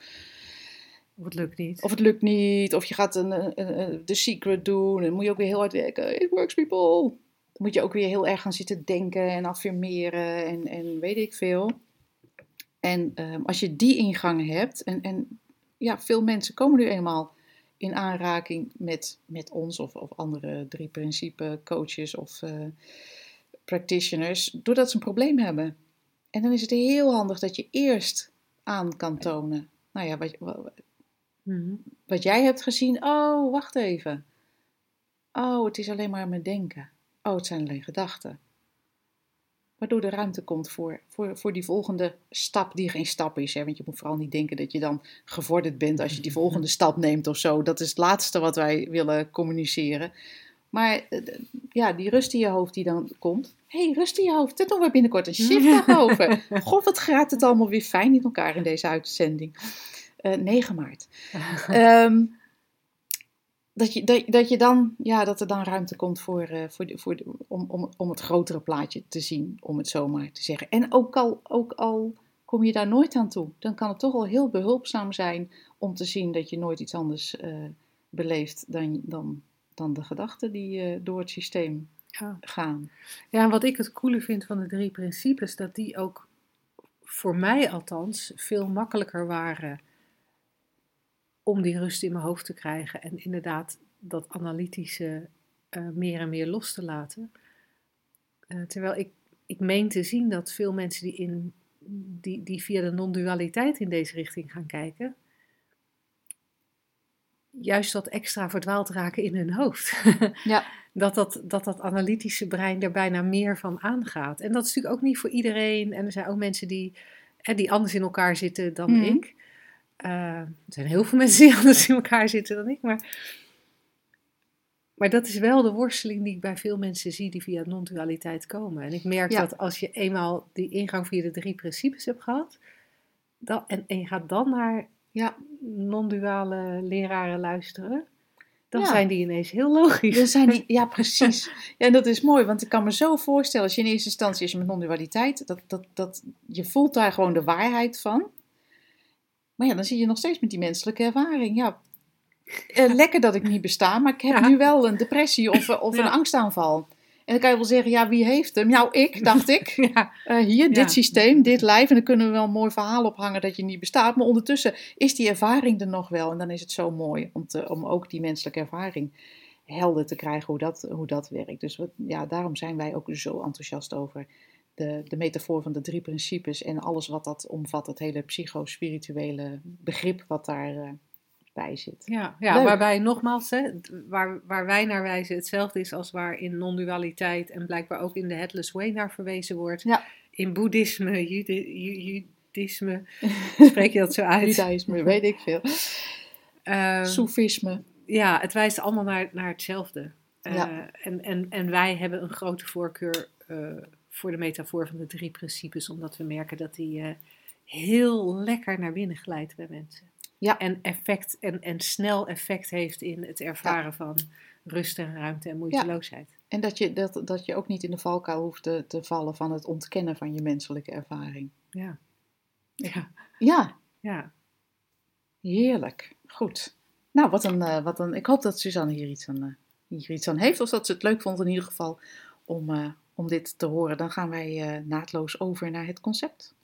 Of 1.14 1.24
het 1.24 1.34
lukt 1.34 1.58
niet. 1.58 1.82
of 1.82 1.90
het 1.90 2.00
lukt 2.00 2.22
niet. 2.22 2.74
Of 2.74 2.84
je 2.84 2.94
gaat 2.94 3.14
een, 3.14 3.54
The 4.04 4.14
Secret 4.14 4.64
doen. 4.64 4.98
En 4.98 5.04
dan 5.04 5.14
moet 5.14 5.24
je 5.24 5.30
ook 5.30 5.36
weer 5.36 5.46
heel 5.46 5.58
hard 5.58 5.72
werken. 5.72 6.20
It 6.22 6.30
works 6.30 6.54
people. 6.54 7.12
Dan 7.54 7.66
moet 7.66 7.74
je 7.74 7.82
ook 7.82 7.92
weer 7.92 8.08
heel 8.08 8.26
erg 8.26 8.42
gaan 8.42 8.52
zitten 8.52 8.84
denken 8.84 9.30
en 9.30 9.44
affirmeren. 9.44 10.46
En, 10.46 10.66
en 10.66 11.00
weet 11.00 11.16
ik 11.16 11.34
veel. 11.34 11.70
En 12.80 13.12
ehm, 13.14 13.42
als 13.42 13.60
je 13.60 13.76
die 13.76 13.96
ingang 13.96 14.46
hebt. 14.46 14.82
En, 14.82 15.00
en 15.02 15.40
ja, 15.76 16.00
veel 16.00 16.22
mensen 16.22 16.54
komen 16.54 16.78
nu 16.78 16.88
eenmaal 16.88 17.32
in 17.76 17.94
aanraking 17.94 18.72
met, 18.76 19.18
met 19.26 19.50
ons. 19.50 19.78
Of, 19.78 19.94
of 19.94 20.12
andere 20.12 20.68
drie 20.68 20.88
principe 20.88 21.60
coaches 21.64 22.14
of 22.14 22.42
eh, 22.42 22.66
practitioners. 23.64 24.50
Doordat 24.62 24.90
ze 24.90 24.96
een 24.96 25.02
probleem 25.02 25.38
hebben. 25.38 25.76
En 26.30 26.42
dan 26.42 26.52
is 26.52 26.60
het 26.60 26.70
heel 26.70 27.14
handig 27.14 27.38
dat 27.38 27.56
je 27.56 27.68
eerst 27.70 28.32
aan 28.62 28.96
kan 28.96 29.18
tonen. 29.18 29.68
Nou 29.92 30.06
ja, 30.08 30.18
wat, 30.18 30.36
wat, 30.38 30.72
Mhm. 31.44 31.74
wat 32.06 32.22
jij 32.22 32.44
hebt 32.44 32.62
gezien, 32.62 33.04
oh, 33.04 33.50
wacht 33.50 33.76
even. 33.76 34.24
Oh, 35.32 35.64
het 35.64 35.78
is 35.78 35.90
alleen 35.90 36.10
maar 36.10 36.28
mijn 36.28 36.42
denken. 36.42 36.90
Oh, 37.26 37.34
het 37.34 37.46
zijn 37.46 37.60
alleen 37.60 37.82
gedachten. 37.82 38.38
Waardoor 39.78 40.00
er 40.02 40.10
ruimte 40.10 40.42
komt 40.42 40.70
voor, 40.70 41.00
voor, 41.08 41.38
voor 41.38 41.52
die 41.52 41.64
volgende 41.64 42.14
stap, 42.30 42.74
die 42.74 42.90
geen 42.90 43.06
stap 43.06 43.38
is. 43.38 43.54
Hè? 43.54 43.64
Want 43.64 43.76
je 43.76 43.82
moet 43.86 43.98
vooral 43.98 44.16
niet 44.16 44.30
denken 44.30 44.56
dat 44.56 44.72
je 44.72 44.80
dan 44.80 45.02
gevorderd 45.24 45.78
bent 45.78 46.00
als 46.00 46.14
je 46.14 46.20
die 46.20 46.32
volgende 46.32 46.66
stap 46.76 46.96
neemt 46.96 47.26
of 47.26 47.36
zo. 47.36 47.62
Dat 47.62 47.80
is 47.80 47.88
het 47.88 47.98
laatste 47.98 48.38
wat 48.38 48.56
wij 48.56 48.88
willen 48.90 49.30
communiceren. 49.30 50.12
Maar 50.70 51.06
eh, 51.10 51.20
ja, 51.70 51.92
die 51.92 52.10
rust 52.10 52.32
in 52.32 52.40
je 52.40 52.48
hoofd 52.48 52.74
die 52.74 52.84
dan 52.84 53.10
komt. 53.18 53.54
Hé, 53.66 53.84
hey, 53.84 53.92
rust 53.92 54.18
in 54.18 54.24
je 54.24 54.32
hoofd. 54.32 54.58
Daar 54.58 54.66
doen 54.66 54.80
we 54.80 54.90
binnenkort 54.90 55.26
een 55.26 55.34
shiftdag 55.34 55.88
over. 56.02 56.44
God, 56.62 56.84
wat 56.84 56.98
gaat 56.98 57.30
het 57.30 57.42
allemaal 57.42 57.68
weer 57.68 57.80
fijn 57.80 58.14
in 58.14 58.22
elkaar 58.22 58.56
in 58.56 58.62
deze 58.62 58.88
uitzending. 58.88 59.56
Eh 60.16 60.36
9 60.36 60.74
maart. 60.74 61.08
Ehm, 61.68 62.22
dat, 63.74 63.92
je, 63.92 64.04
dat, 64.04 64.24
dat, 64.26 64.48
je 64.48 64.58
dan, 64.58 64.94
ja, 64.98 65.24
dat 65.24 65.40
er 65.40 65.46
dan 65.46 65.62
ruimte 65.62 65.96
komt 65.96 66.20
voor, 66.20 66.42
eh, 66.42 66.68
voor, 66.68 66.86
de- 66.86 66.98
voor 66.98 67.16
de- 67.16 67.24
om, 67.48 67.64
om, 67.68 67.88
om 67.96 68.10
het 68.10 68.20
grotere 68.20 68.60
plaatje 68.60 69.02
te 69.08 69.20
zien, 69.20 69.56
om 69.60 69.78
het 69.78 69.88
zo 69.88 70.08
maar 70.08 70.32
te 70.32 70.42
zeggen. 70.42 70.66
En 70.70 70.92
ook 70.92 71.16
al, 71.16 71.40
ook 71.42 71.72
al 71.72 72.14
kom 72.44 72.64
je 72.64 72.72
daar 72.72 72.88
nooit 72.88 73.14
aan 73.16 73.28
toe, 73.28 73.48
dan 73.58 73.74
kan 73.74 73.88
het 73.88 73.98
toch 73.98 74.12
wel 74.12 74.26
heel 74.26 74.48
behulpzaam 74.48 75.12
zijn 75.12 75.50
om 75.78 75.94
te 75.94 76.04
zien 76.04 76.32
dat 76.32 76.50
je 76.50 76.58
nooit 76.58 76.80
iets 76.80 76.94
anders 76.94 77.36
eh, 77.36 77.54
beleeft 78.08 78.64
dan, 78.72 79.00
dan, 79.02 79.42
dan 79.74 79.92
de 79.92 80.02
gedachten 80.04 80.52
die 80.52 80.80
eh, 80.80 81.00
door 81.02 81.18
het 81.18 81.30
systeem 81.30 81.88
Ja. 82.06 82.38
gaan. 82.40 82.90
Ja, 83.30 83.42
en 83.42 83.50
wat 83.50 83.64
ik 83.64 83.76
het 83.76 83.92
coole 83.92 84.20
vind 84.20 84.44
van 84.44 84.60
de 84.60 84.66
drie 84.66 84.90
principes, 84.90 85.56
dat 85.56 85.74
die 85.74 85.96
ook 85.96 86.28
voor 87.02 87.36
mij 87.36 87.70
althans 87.70 88.32
veel 88.34 88.68
makkelijker 88.68 89.26
waren 89.26 89.80
om 91.44 91.62
die 91.62 91.78
rust 91.78 92.02
in 92.02 92.12
mijn 92.12 92.24
hoofd 92.24 92.44
te 92.44 92.54
krijgen 92.54 93.02
en 93.02 93.24
inderdaad 93.24 93.78
dat 93.98 94.26
analytische 94.28 95.28
eh, 95.68 95.88
meer 95.94 96.20
en 96.20 96.28
meer 96.28 96.46
los 96.46 96.72
te 96.74 96.82
laten. 96.82 97.32
Eh, 98.46 98.62
terwijl 98.62 98.94
ik, 98.94 99.08
ik 99.46 99.58
meen 99.60 99.88
te 99.88 100.02
zien 100.02 100.28
dat 100.28 100.52
veel 100.52 100.72
mensen 100.72 101.04
die, 101.06 101.16
in, 101.16 101.52
die, 102.20 102.42
die 102.42 102.62
via 102.62 102.80
de 102.82 102.90
non-dualiteit 102.92 103.78
in 103.78 103.88
deze 103.88 104.14
richting 104.14 104.52
gaan 104.52 104.66
kijken, 104.66 105.14
juist 107.50 107.92
wat 107.92 108.06
extra 108.08 108.50
verdwaald 108.50 108.88
raken 108.88 109.22
in 109.22 109.36
hun 109.36 109.52
hoofd. 109.52 110.02
Ja. 110.44 110.64
dat, 110.92 111.14
dat, 111.14 111.40
dat 111.44 111.64
dat 111.64 111.80
analytische 111.80 112.46
brein 112.46 112.82
er 112.82 112.90
bijna 112.90 113.22
meer 113.22 113.58
van 113.58 113.80
aangaat. 113.80 114.40
En 114.40 114.52
dat 114.52 114.62
is 114.66 114.74
natuurlijk 114.74 114.94
ook 114.94 115.02
niet 115.08 115.18
voor 115.18 115.30
iedereen. 115.30 115.92
En 115.92 116.04
er 116.04 116.12
zijn 116.12 116.26
ook 116.26 116.36
mensen 116.36 116.68
die, 116.68 116.92
hè, 117.36 117.54
die 117.54 117.72
anders 117.72 117.94
in 117.94 118.02
elkaar 118.02 118.36
zitten 118.36 118.74
dan 118.74 118.90
Mhm. 118.90 119.02
ik. 119.02 119.34
Eh, 119.96 120.10
er 120.38 120.48
zijn 120.68 120.86
heel 120.86 121.04
veel 121.04 121.18
mensen 121.24 121.46
die 121.46 121.56
anders 121.56 121.88
in 121.88 121.94
elkaar 121.94 122.28
zitten 122.28 122.56
dan 122.56 122.68
ik. 122.68 122.78
Maar 122.82 123.32
Maar 124.94 125.10
dat 125.10 125.26
is 125.26 125.38
wel 125.38 125.62
de 125.62 125.70
worsteling 125.72 126.24
die 126.24 126.34
ik 126.34 126.40
bij 126.40 126.56
veel 126.56 126.76
mensen 126.78 127.12
zie 127.12 127.30
die 127.30 127.42
via 127.42 127.62
non-dualiteit 127.66 128.46
komen. 128.46 128.82
En 128.82 128.92
ik 128.92 129.04
merk 129.04 129.30
Ja. 129.32 129.40
dat 129.40 129.58
als 129.58 129.78
je 129.80 129.90
eenmaal 129.90 130.48
die 130.52 130.68
ingang 130.70 131.06
via 131.06 131.22
de 131.22 131.30
drie 131.30 131.54
principes 131.54 132.04
hebt 132.04 132.22
gehad, 132.22 132.58
dan, 133.38 133.64
en, 133.66 133.84
en 133.86 133.98
je 133.98 134.06
gaat 134.06 134.28
dan 134.28 134.50
naar 134.50 134.88
Ja. 135.10 135.36
non-duale 135.60 136.82
leraren 136.82 137.40
luisteren, 137.40 138.04
dan 138.68 138.80
Ja. 138.80 138.86
zijn 138.86 139.08
die 139.08 139.18
ineens 139.20 139.50
heel 139.50 139.72
logisch. 139.72 140.18
Er 140.18 140.26
zijn 140.26 140.48
die, 140.50 140.64
ja, 140.78 140.86
precies. 140.86 141.44
Ja, 141.78 141.86
en 141.86 141.92
dat 141.92 142.06
is 142.06 142.20
mooi, 142.20 142.44
want 142.44 142.62
ik 142.62 142.68
kan 142.68 142.84
me 142.84 142.92
zo 142.92 143.16
voorstellen, 143.16 143.66
als 143.66 143.74
je 143.76 143.82
in 143.82 143.88
eerste 143.88 144.08
instantie 144.08 144.48
je 144.50 144.58
met 144.58 144.66
non-dualiteit, 144.66 145.46
dat, 145.46 145.60
dat, 145.66 145.86
dat, 145.94 146.22
je 146.46 146.64
voelt 146.64 146.94
daar 146.94 147.12
gewoon 147.12 147.32
de 147.32 147.42
waarheid 147.44 148.00
van. 148.00 148.30
Maar 149.54 149.66
ja, 149.66 149.74
dan 149.74 149.84
zie 149.84 149.98
je 149.98 150.06
nog 150.06 150.18
steeds 150.18 150.40
met 150.40 150.50
die 150.50 150.58
menselijke 150.58 151.02
ervaring. 151.02 151.56
Ja, 151.56 151.78
eh, 152.68 152.94
lekker 152.94 153.20
dat 153.20 153.34
ik 153.34 153.42
niet 153.48 153.60
besta, 153.60 153.98
maar 153.98 154.14
ik 154.14 154.20
heb 154.20 154.38
Ja. 154.38 154.48
nu 154.48 154.56
wel 154.56 154.88
een 154.88 154.96
depressie 154.96 155.50
of, 155.50 155.68
eh, 155.68 155.82
of 155.82 155.98
een 155.98 156.08
angstaanval. 156.08 156.86
En 157.24 157.32
dan 157.32 157.38
kan 157.38 157.50
je 157.50 157.56
wel 157.56 157.64
zeggen, 157.64 157.90
ja, 157.90 158.08
wie 158.08 158.24
heeft 158.24 158.54
hem? 158.54 158.68
Nou, 158.68 158.88
ik, 158.90 159.24
dacht 159.24 159.48
ik. 159.48 159.68
Ja, 159.94 160.10
Eh, 160.24 160.36
hier, 160.44 160.72
dit 160.72 160.92
systeem, 160.92 161.42
dit 161.42 161.60
lijf. 161.60 161.88
En 161.88 161.94
dan 161.94 162.04
kunnen 162.04 162.26
we 162.26 162.32
wel 162.32 162.44
een 162.44 162.50
mooi 162.50 162.70
verhaal 162.70 163.04
ophangen 163.04 163.40
dat 163.40 163.56
je 163.56 163.64
niet 163.64 163.80
bestaat. 163.80 164.16
Maar 164.16 164.26
ondertussen 164.26 164.74
is 164.96 165.14
die 165.14 165.28
ervaring 165.28 165.80
er 165.80 165.86
nog 165.86 166.08
wel. 166.08 166.30
En 166.32 166.38
dan 166.38 166.50
is 166.50 166.60
het 166.60 166.70
zo 166.72 166.90
mooi 166.90 167.30
om, 167.32 167.46
te, 167.46 167.68
om 167.68 167.86
ook 167.86 168.10
die 168.10 168.20
menselijke 168.20 168.60
ervaring 168.60 169.12
helder 169.64 170.06
te 170.06 170.16
krijgen 170.16 170.46
hoe 170.46 170.58
dat, 170.58 170.86
hoe 170.90 171.06
dat 171.06 171.28
werkt. 171.28 171.60
Dus 171.60 171.76
wat, 171.76 171.90
ja, 171.96 172.26
daarom 172.26 172.56
zijn 172.56 172.76
wij 172.76 172.94
ook 172.94 173.08
zo 173.12 173.42
enthousiast 173.42 173.94
over 173.94 174.26
de, 174.74 175.02
de 175.04 175.16
metafoor 175.16 175.62
van 175.62 175.72
de 175.72 175.80
drie 175.80 176.00
principes. 176.00 176.62
En 176.62 176.78
alles 176.78 177.06
wat 177.08 177.24
dat 177.24 177.46
omvat, 177.46 177.86
het 177.86 177.98
hele 177.98 178.22
psychospirituele 178.22 179.60
begrip 179.62 180.24
wat 180.28 180.44
daarbij 180.46 180.96
bij 181.52 181.76
zit. 181.76 182.02
ja, 182.04 182.36
ja 182.38 182.54
Leuk. 182.54 182.64
waarbij 182.64 182.98
nogmaals, 182.98 183.50
hè, 183.50 183.70
waar, 184.08 184.40
waar 184.46 184.66
wij 184.66 184.84
naar 184.84 185.02
wijzen 185.02 185.36
hetzelfde 185.36 185.80
is 185.80 185.92
als 185.92 186.10
waar 186.10 186.34
in 186.38 186.58
non-dualiteit 186.58 187.50
en 187.50 187.66
blijkbaar 187.66 188.00
ook 188.00 188.16
in 188.16 188.28
de 188.28 188.34
Headless 188.34 188.70
Way 188.72 188.90
naar 188.90 189.12
verwezen 189.12 189.56
wordt. 189.56 189.82
Ja. 189.82 190.04
In 190.30 190.52
boeddhisme, 190.52 191.26
jude- 191.28 192.24
spreek 193.70 193.92
je 193.92 193.98
dat 193.98 194.14
zo 194.14 194.22
uit? 194.22 194.46
Judaïsme, 194.48 195.02
weet 195.02 195.22
ik 195.22 195.38
veel. 195.38 195.60
Ehm, 196.62 197.04
Soefisme. 197.04 197.82
Ja, 198.06 198.40
het 198.40 198.52
wijst 198.52 198.78
allemaal 198.80 199.04
naar, 199.04 199.28
naar 199.32 199.48
hetzelfde. 199.48 200.10
Eh, 200.42 200.54
Ja. 200.54 200.90
en, 200.92 201.22
en, 201.22 201.46
en 201.48 201.70
wij 201.70 201.96
hebben 201.96 202.22
een 202.22 202.32
grote 202.32 202.66
voorkeur 202.66 203.28
eh, 203.46 203.56
voor 204.14 204.30
de 204.30 204.36
metafoor 204.36 204.88
van 204.88 204.98
de 204.98 205.06
drie 205.06 205.30
principes, 205.30 205.90
omdat 205.90 206.16
we 206.16 206.24
merken 206.24 206.56
dat 206.56 206.74
die 206.74 207.00
eh, 207.00 207.14
heel 207.64 208.34
lekker 208.34 208.78
naar 208.78 208.92
binnen 208.92 209.16
glijdt 209.16 209.56
bij 209.56 209.66
mensen. 209.70 210.10
Ja. 210.38 210.58
En, 210.58 210.78
effect, 210.82 211.38
en, 211.38 211.62
en 211.62 211.80
snel 211.80 212.28
effect 212.28 212.70
heeft 212.70 213.02
in 213.02 213.24
het 213.24 213.40
ervaren 213.40 213.94
van 213.94 214.18
rust 214.64 214.98
en 214.98 215.14
ruimte 215.14 215.48
en 215.48 215.58
moeiteloosheid. 215.58 216.28
En 216.48 216.60
dat 216.60 216.78
je, 216.78 216.92
dat, 216.92 217.20
dat 217.24 217.44
je 217.44 217.54
ook 217.54 217.66
niet 217.66 217.82
in 217.82 217.90
de 217.90 217.98
valkuil 217.98 218.42
hoeft 218.42 218.62
te, 218.62 218.84
te 218.88 219.04
vallen 219.04 219.36
van 219.36 219.52
het 219.52 219.64
ontkennen 219.64 220.16
van 220.16 220.34
je 220.34 220.42
menselijke 220.42 220.90
ervaring. 220.90 221.50
Ja. 221.70 221.98
Ja. 222.74 223.10
Ja, 223.38 223.76
ja. 224.00 224.32
heerlijk. 225.40 226.14
Goed. 226.26 226.76
Nou, 227.10 227.30
wat 227.30 227.44
een, 227.44 227.62
eh, 227.62 227.82
wat 227.82 227.98
een, 227.98 228.14
ik 228.14 228.26
hoop 228.26 228.42
dat 228.42 228.60
Suzanne 228.60 228.92
hier 228.92 229.08
iets, 229.08 229.28
aan, 229.28 229.42
eh, 229.42 229.54
hier 229.86 230.10
iets 230.10 230.28
aan 230.28 230.38
heeft. 230.38 230.60
Of 230.60 230.70
dat 230.70 230.86
ze 230.86 230.92
het 230.92 231.02
leuk 231.02 231.22
vond 231.22 231.40
in 231.40 231.48
ieder 231.48 231.64
geval 231.64 232.00
om, 232.44 232.70
om 233.14 233.28
dit 233.28 233.58
te 233.58 233.66
horen. 233.66 233.96
Dan 233.96 234.10
gaan 234.10 234.30
wij 234.30 234.62
eh, 234.76 234.82
naadloos 234.84 235.40
over 235.40 235.70
naar 235.70 235.86
het 235.86 236.00
concept. 236.00 236.54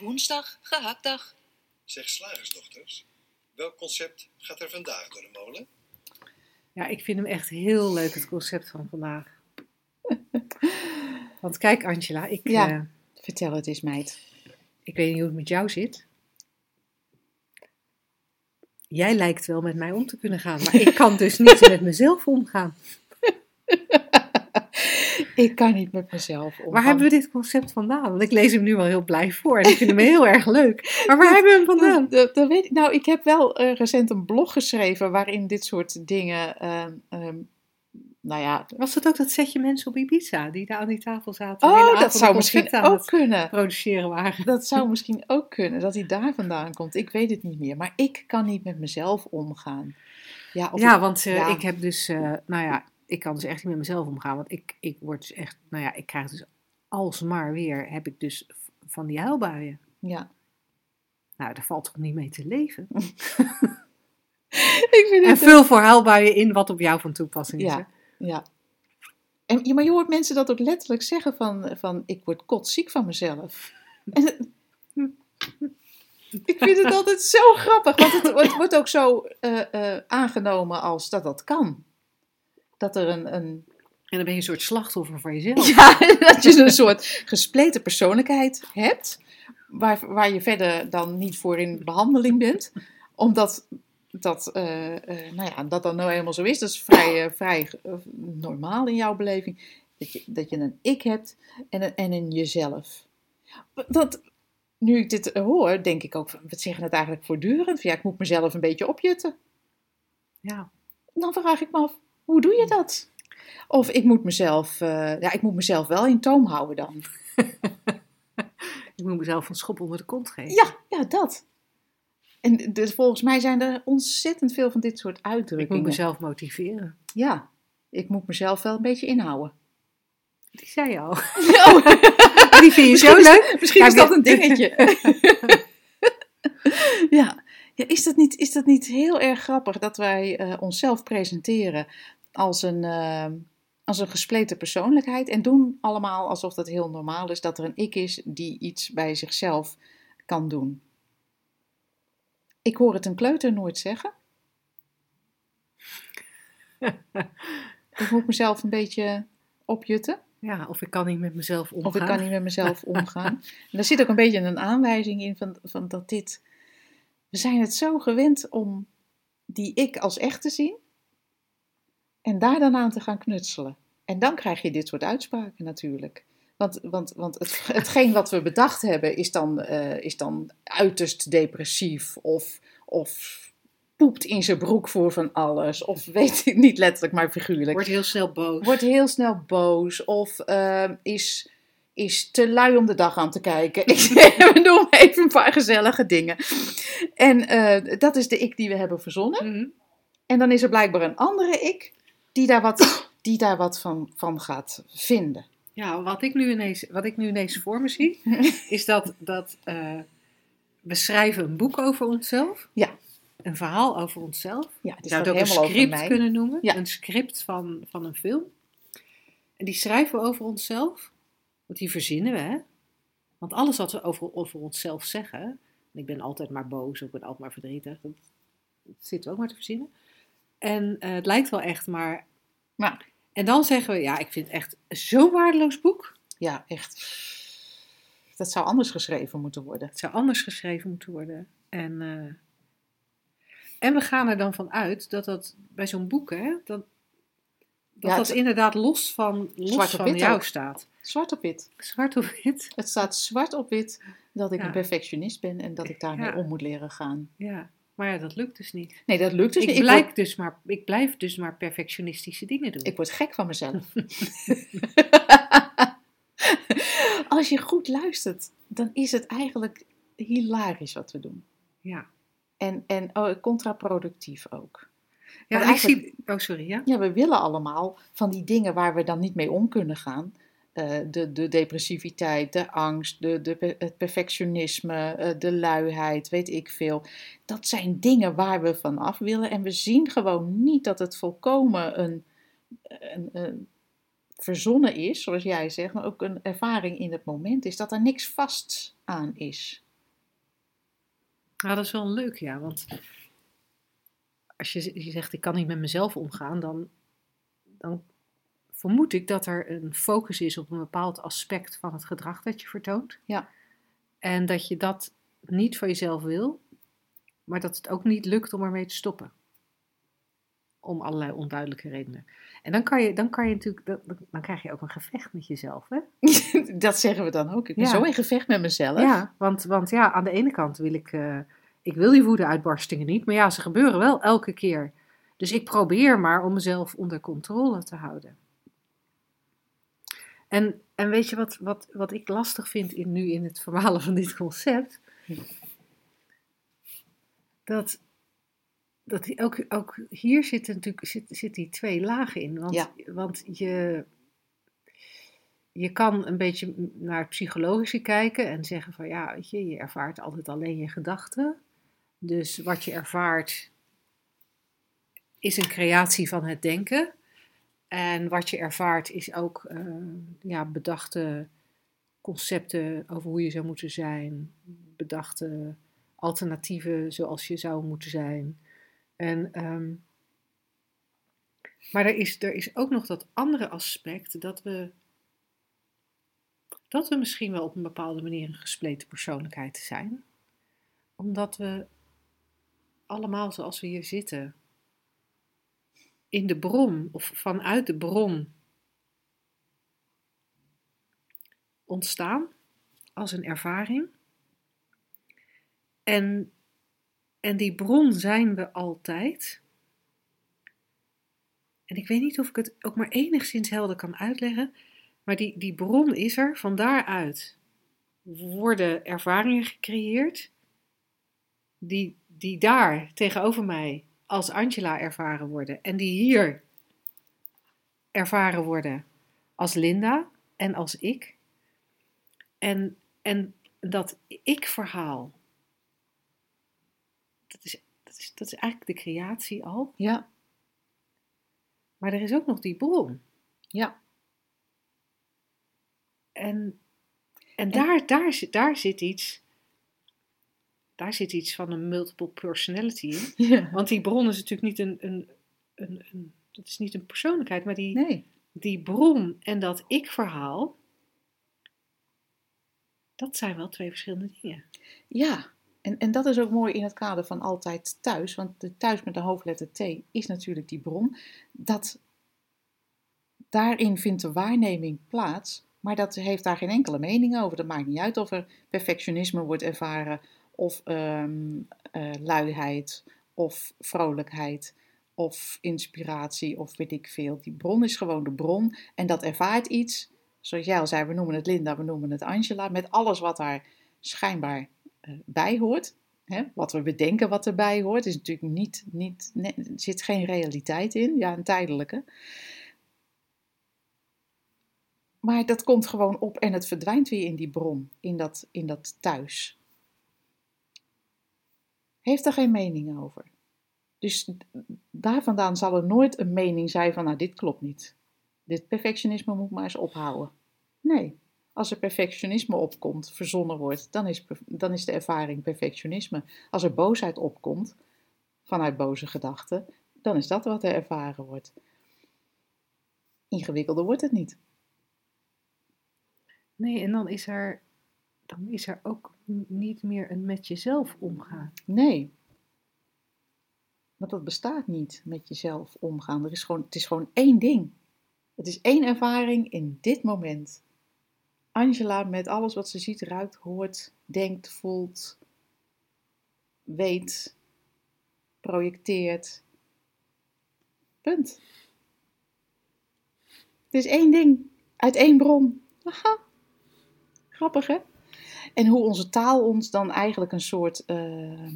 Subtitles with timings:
[0.00, 1.34] Woensdag, gehaktdag.
[1.84, 3.06] Zeg slagersdochters,
[3.54, 5.66] welk concept gaat er vandaag door de molen?
[6.72, 9.26] Ja, ik vind hem echt heel leuk, het concept van vandaag.
[11.40, 12.68] Want kijk, Angela, ik, Ja.
[12.70, 12.80] eh,
[13.14, 14.18] Vertel het eens, meid.
[14.82, 16.06] ik weet niet hoe het met jou zit.
[18.88, 21.80] Jij lijkt wel met mij om te kunnen gaan, maar ik kan dus niet met
[21.80, 22.76] mezelf omgaan.
[25.42, 26.72] Ik kan niet met mezelf omgaan.
[26.72, 28.10] Waar hebben we dit concept vandaan?
[28.10, 30.46] Want ik lees hem nu wel heel blij voor en ik vind hem heel erg
[30.46, 31.04] leuk.
[31.06, 32.02] Maar waar hebben we hem vandaan?
[32.02, 32.70] Dat, dat, dat weet ik.
[32.70, 36.56] Nou, ik heb wel eh, recent een blog geschreven waarin dit soort dingen.
[36.58, 37.36] ehm, ehm,
[38.22, 38.66] nou ja.
[38.76, 41.68] Was het ook dat setje mensen op Ibiza die daar aan die tafel zaten?
[41.68, 43.48] Oh, dat zou misschien ook kunnen.
[43.48, 44.44] produceren waren?
[44.44, 46.94] Dat zou misschien ook kunnen, dat hij daar vandaan komt.
[46.94, 47.76] Ik weet het niet meer.
[47.76, 49.94] Maar ik kan niet met mezelf omgaan.
[50.52, 51.48] Ja, Ja, ik- want eh, ja.
[51.48, 54.36] ik heb dus, eh, nou ja, ik kan dus echt niet met mezelf omgaan.
[54.36, 56.44] Want ik, ik word dus echt, nou ja, ik krijg dus
[56.88, 58.50] alsmaar weer, heb ik dus
[58.86, 59.80] van die huilbuien.
[59.98, 60.30] ja.
[61.36, 62.86] Nou, daar valt toch niet mee te leven?
[64.90, 67.68] Ik vind En het vul voor huilbuien in wat op jou van toepassing is.
[67.68, 67.76] Ja.
[67.76, 68.26] hè?
[68.26, 68.44] Ja.
[69.46, 72.90] En, ja, maar je hoort mensen dat ook letterlijk zeggen van, van ik word kotsziek
[72.90, 73.72] van mezelf.
[74.12, 74.48] En het-
[76.44, 80.82] ik vind het altijd zo grappig, want het, wordt- wordt ook zo eh, eh, aangenomen
[80.82, 81.84] als dat dat kan.
[82.80, 83.64] Dat er een, een
[84.06, 85.68] En dan ben je een soort slachtoffer voor jezelf.
[85.76, 89.18] ja, dat je een soort gespleten persoonlijkheid hebt,
[89.68, 92.72] waar, waar je verder dan niet voor in behandeling bent,
[93.14, 93.66] omdat
[94.10, 96.58] dat, eh, nou ja, dat dan nou eenmaal zo is.
[96.58, 97.70] Dat is vrij, eh, vrij
[98.40, 101.36] normaal in jouw beleving, dat je, dat je een ik hebt
[101.68, 103.06] en een, en een jezelf.
[103.86, 104.20] Dat,
[104.78, 107.80] nu ik dit hoor, denk ik ook, van, wat zeggen het eigenlijk voortdurend?
[107.80, 109.36] Van, Ja, ik moet mezelf een beetje opjutten.
[110.40, 110.70] Ja.
[111.14, 111.98] Dan vraag ik me af,
[112.30, 113.10] hoe doe je dat?
[113.68, 117.02] Of ik moet mezelf, eh, ja, ik moet mezelf wel in toom houden dan.
[118.96, 120.54] Ik moet mezelf een schop onder de kont geven.
[120.54, 121.46] Ja, ja, dat.
[122.40, 125.82] En dus volgens mij zijn er ontzettend veel van dit soort Ik moet uitdrukkingen.
[125.82, 126.96] mezelf motiveren.
[127.14, 127.50] Ja,
[127.90, 129.52] ik moet mezelf wel een beetje inhouden.
[130.50, 131.10] Die zei je al.
[131.10, 131.86] Oh,
[132.60, 133.56] Die vind je zo leuk.
[133.60, 134.74] misschien is dat een dingetje.
[137.10, 137.42] ja,
[137.74, 141.86] ja is, dat niet, is dat niet heel erg grappig dat wij eh, onszelf presenteren
[142.32, 143.26] als een, eh,
[143.84, 147.76] als een gespleten persoonlijkheid en doen allemaal alsof dat heel normaal is dat er een
[147.76, 149.76] ik is die iets bij zichzelf
[150.26, 150.82] kan doen.
[152.62, 154.12] Ik hoor het een kleuter nooit zeggen.
[157.90, 159.26] ik moet mezelf een beetje
[159.64, 160.20] opjutten.
[160.38, 161.88] Ja, of ik kan niet met mezelf omgaan.
[161.88, 163.42] Of ik kan niet met mezelf omgaan.
[163.44, 166.42] En daar zit ook een beetje een aanwijzing in van, van dat dit.
[167.28, 168.86] We zijn het zo gewend om
[169.44, 170.76] die ik als echt te zien.
[172.22, 173.76] En daar dan aan te gaan knutselen.
[174.04, 176.24] En dan krijg je dit soort uitspraken natuurlijk.
[176.56, 181.30] Want, want, want het, hetgeen wat we bedacht hebben is dan, eh, is dan uiterst
[181.30, 183.38] depressief of, of
[183.96, 185.84] poept in zijn broek voor van alles.
[185.84, 187.72] Of weet ik niet letterlijk, maar figuurlijk.
[187.72, 188.64] Wordt heel snel boos.
[188.64, 190.04] Wordt heel snel boos.
[190.04, 191.50] Of ehm, is,
[191.94, 193.86] is te lui om de dag aan te kijken.
[193.94, 196.36] Ik noem even een paar gezellige dingen.
[197.14, 199.50] En eh, dat is de ik die we hebben verzonnen.
[199.50, 199.66] Mhm.
[200.26, 201.92] En dan is er blijkbaar een andere ik
[202.32, 205.46] die daar wat, die daar wat van, van gaat vinden.
[205.72, 208.20] Ja, wat ik nu ineens, wat ik nu ineens voor me zie,
[208.68, 209.98] is dat, dat eh,
[210.80, 212.68] we schrijven een boek over onszelf.
[212.72, 212.98] Ja.
[213.42, 214.68] Een verhaal over onszelf.
[214.80, 216.58] Ja, het Je zou het ook een script kunnen noemen.
[216.62, 216.76] Ja.
[216.76, 218.42] Een script van, van een film.
[219.56, 221.12] En die schrijven we over onszelf.
[221.66, 222.56] Want die verzinnen we, hè.
[223.38, 225.58] Want alles wat we over, over onszelf zeggen...
[225.92, 228.00] En ik ben altijd maar boos, ik ben altijd maar verdrietig.
[228.00, 228.12] Dat,
[228.82, 229.88] dat zitten we ook maar te verzinnen.
[230.60, 232.26] En eh, het lijkt wel echt, maar...
[232.74, 233.00] Ja.
[233.32, 236.16] En dan zeggen we, ja, ik vind het echt zo'n waardeloos boek.
[236.38, 236.94] Ja, echt.
[238.36, 239.88] Dat zou anders geschreven moeten worden.
[239.88, 241.48] Het zou anders geschreven moeten worden.
[241.68, 242.34] En, eh,
[243.78, 246.84] en we gaan er dan van uit dat dat bij zo'n boek, hè, dat,
[247.92, 250.42] dat, Ja, dat inderdaad los van, los van jou ook.
[250.44, 250.86] staat.
[251.00, 251.70] Zwart op wit.
[251.76, 252.72] Zwart op wit.
[252.74, 254.02] Het staat zwart op wit
[254.32, 254.66] dat ik Ja.
[254.66, 256.36] een perfectionist ben en dat ik daarmee Ja.
[256.36, 257.30] om moet leren gaan.
[257.36, 257.70] Ja,
[258.00, 259.02] maar ja, dat lukt dus niet.
[259.06, 259.78] Nee, dat lukt dus ik, niet.
[259.78, 262.84] Ik blijf word, dus maar, ik blijf dus maar perfectionistische dingen doen.
[262.84, 263.92] ik word gek van mezelf.
[267.28, 269.84] Als je goed luistert, dan is het eigenlijk
[270.16, 271.44] hilarisch wat we doen.
[271.80, 272.06] ja,
[272.56, 274.88] En, en oh, contraproductief ook.
[275.48, 276.14] ja ik zie...
[276.26, 276.82] Oh, sorry, ja?
[276.84, 280.34] Ja, we willen allemaal van die dingen waar we dan niet mee om kunnen gaan.
[280.72, 286.70] Eh, de, de depressiviteit, de angst, de, de, het perfectionisme, eh, de luiheid, weet ik
[286.70, 287.02] veel.
[287.44, 289.50] Dat zijn dingen waar we van af willen.
[289.50, 292.24] En we zien gewoon niet dat het volkomen een,
[292.82, 293.68] een, een
[294.36, 297.76] verzonnen is, zoals jij zegt, maar ook een ervaring in het moment is.
[297.76, 299.84] Dat er niks vast aan is.
[301.56, 302.58] Nou, dat is wel leuk, ja.
[302.58, 302.86] Want
[304.56, 306.88] als je, je zegt, ik kan niet met mezelf omgaan, dan,
[307.78, 308.02] dan
[308.80, 312.60] vermoed ik dat er een focus is op een bepaald aspect van het gedrag dat
[312.60, 313.18] je vertoont.
[313.24, 313.48] Ja.
[314.18, 316.60] En dat je dat niet van jezelf wil,
[317.44, 319.32] maar dat het ook niet lukt om ermee te stoppen.
[320.80, 322.26] Om allerlei onduidelijke redenen.
[322.62, 324.00] En dan kan je, dan kan je natuurlijk, dan,
[324.30, 325.98] dan krijg je ook een gevecht met jezelf, hè?
[326.86, 327.68] dat zeggen we dan ook.
[327.68, 327.90] Ik ben Ja.
[327.90, 329.00] zo in gevecht met mezelf.
[329.00, 331.38] Ja, want, want ja, aan de ene kant wil ik, eh,
[331.82, 334.92] ik wil die woede-uitbarstingen niet, maar ja, ze gebeuren wel elke keer.
[335.36, 338.36] Dus ik probeer maar om mezelf onder controle te houden.
[340.50, 344.00] En, en weet je wat, wat, wat ik lastig vind in, nu in het verhalen
[344.00, 345.00] van dit concept?
[347.64, 348.00] Dat,
[349.04, 352.58] dat die ook, ook hier zitten natuurlijk zit, zit die twee lagen in.
[352.58, 352.92] Want, Ja.
[353.06, 354.04] want je,
[355.72, 359.78] je kan een beetje naar het psychologische kijken en zeggen van ja, weet je, je
[359.78, 361.56] ervaart altijd alleen je gedachten.
[362.18, 363.70] Dus wat je ervaart
[365.38, 367.14] is een creatie van het denken.
[367.90, 369.84] En wat je ervaart is ook eh,
[370.40, 371.48] ja, bedachte
[372.20, 374.52] concepten over hoe je zou moeten zijn,
[374.96, 375.74] bedachte
[376.14, 378.58] alternatieven zoals je zou moeten zijn.
[379.16, 379.92] En, ehm,
[381.92, 384.90] maar er is, er is ook nog dat andere aspect dat we,
[386.88, 390.24] dat we misschien wel op een bepaalde manier een gespleten persoonlijkheid zijn.
[391.16, 391.86] Omdat we
[393.06, 394.54] allemaal zoals we hier zitten,
[396.30, 398.52] in de bron of vanuit de bron
[401.84, 402.48] ontstaan
[403.12, 404.08] als een ervaring.
[406.02, 406.52] En,
[407.40, 409.60] en die bron zijn we altijd.
[411.84, 414.74] En ik weet niet of ik het ook maar enigszins helder kan uitleggen,
[415.24, 416.56] maar die, die bron is er.
[416.56, 417.58] Van daaruit
[418.22, 420.50] worden ervaringen gecreëerd,
[421.78, 426.62] die, die daar tegenover mij als Angela ervaren worden en die hier
[428.10, 429.06] ervaren worden
[429.54, 431.36] als Linda en als ik.
[432.58, 435.32] En, en dat ik-verhaal,
[437.46, 439.92] dat is, dat, is, dat is eigenlijk de creatie al.
[439.96, 440.28] Ja,
[441.98, 443.22] Maar er is ook nog die bron.
[443.68, 444.00] ja.
[446.32, 446.80] En,
[447.56, 449.42] en daar, daar, zit, daar zit iets.
[451.00, 453.32] Daar zit iets van een multiple personality in.
[453.48, 453.70] ja.
[453.72, 454.96] Want die bron is natuurlijk niet een.
[455.00, 455.30] een,
[455.74, 458.26] een, een het is niet een persoonlijkheid, maar die, Nee.
[458.52, 460.76] die bron en dat ik-verhaal.
[463.14, 464.64] Dat zijn wel twee verschillende dingen.
[465.08, 468.34] Ja, en, en dat is ook mooi in het kader van altijd thuis.
[468.34, 469.80] Want de thuis met de hoofdletter T
[470.10, 471.16] is natuurlijk die bron.
[471.52, 471.98] Dat
[473.48, 475.64] daarin vindt de waarneming plaats.
[475.80, 477.56] Maar dat heeft daar geen enkele mening over.
[477.56, 480.20] Dat maakt niet uit of er perfectionisme wordt ervaren.
[480.60, 481.24] Of eh,
[482.22, 483.04] luiheid.
[483.34, 484.74] of vrolijkheid
[485.14, 487.38] of inspiratie of weet ik veel.
[487.40, 490.10] Die bron is gewoon de bron en dat ervaart iets.
[490.40, 493.36] Zoals jij al zei, we noemen het Linda, we noemen het Angela, met alles wat
[493.36, 493.66] daar
[494.00, 494.68] schijnbaar
[495.02, 495.94] uh, bij hoort.
[496.24, 496.42] Hè?
[496.54, 501.16] Wat we bedenken wat erbij hoort, is natuurlijk niet, niet, er zit geen realiteit in,
[501.16, 502.04] ja, een tijdelijke.
[505.20, 508.66] Maar dat komt gewoon op en het verdwijnt weer in die bron, in dat, in
[508.66, 509.59] dat thuis.
[512.00, 513.24] Heeft er geen mening over.
[513.98, 514.32] Dus
[514.90, 517.96] daar vandaan zal er nooit een mening zijn van, nou, dit klopt niet.
[518.44, 520.30] Dit perfectionisme moet maar eens ophouden.
[520.80, 521.18] Nee,
[521.52, 526.22] als er perfectionisme opkomt, verzonnen wordt, dan is, dan is de ervaring perfectionisme.
[526.50, 527.76] Als er boosheid opkomt,
[528.42, 531.52] vanuit boze gedachten, dan is dat wat er ervaren wordt.
[533.28, 534.38] Ingewikkelder wordt het niet.
[536.56, 537.62] Nee, en dan is er,
[538.30, 539.14] dan is er ook
[539.46, 541.52] niet meer een met jezelf omgaan.
[541.64, 542.12] Nee.
[543.96, 546.24] Want dat bestaat niet met jezelf omgaan.
[546.24, 547.70] Er is gewoon, het is gewoon één ding.
[548.34, 550.62] Het is één ervaring in dit moment.
[551.52, 555.18] Angela met alles wat ze ziet, ruikt, hoort, denkt, voelt,
[556.62, 557.36] weet,
[558.40, 559.42] projecteert.
[561.00, 561.40] Punt.
[563.64, 565.64] Het is één ding uit één bron.
[565.82, 566.18] Aha.
[567.28, 567.78] Grappig hè?
[568.54, 571.52] En hoe onze taal ons dan eigenlijk een soort, uh,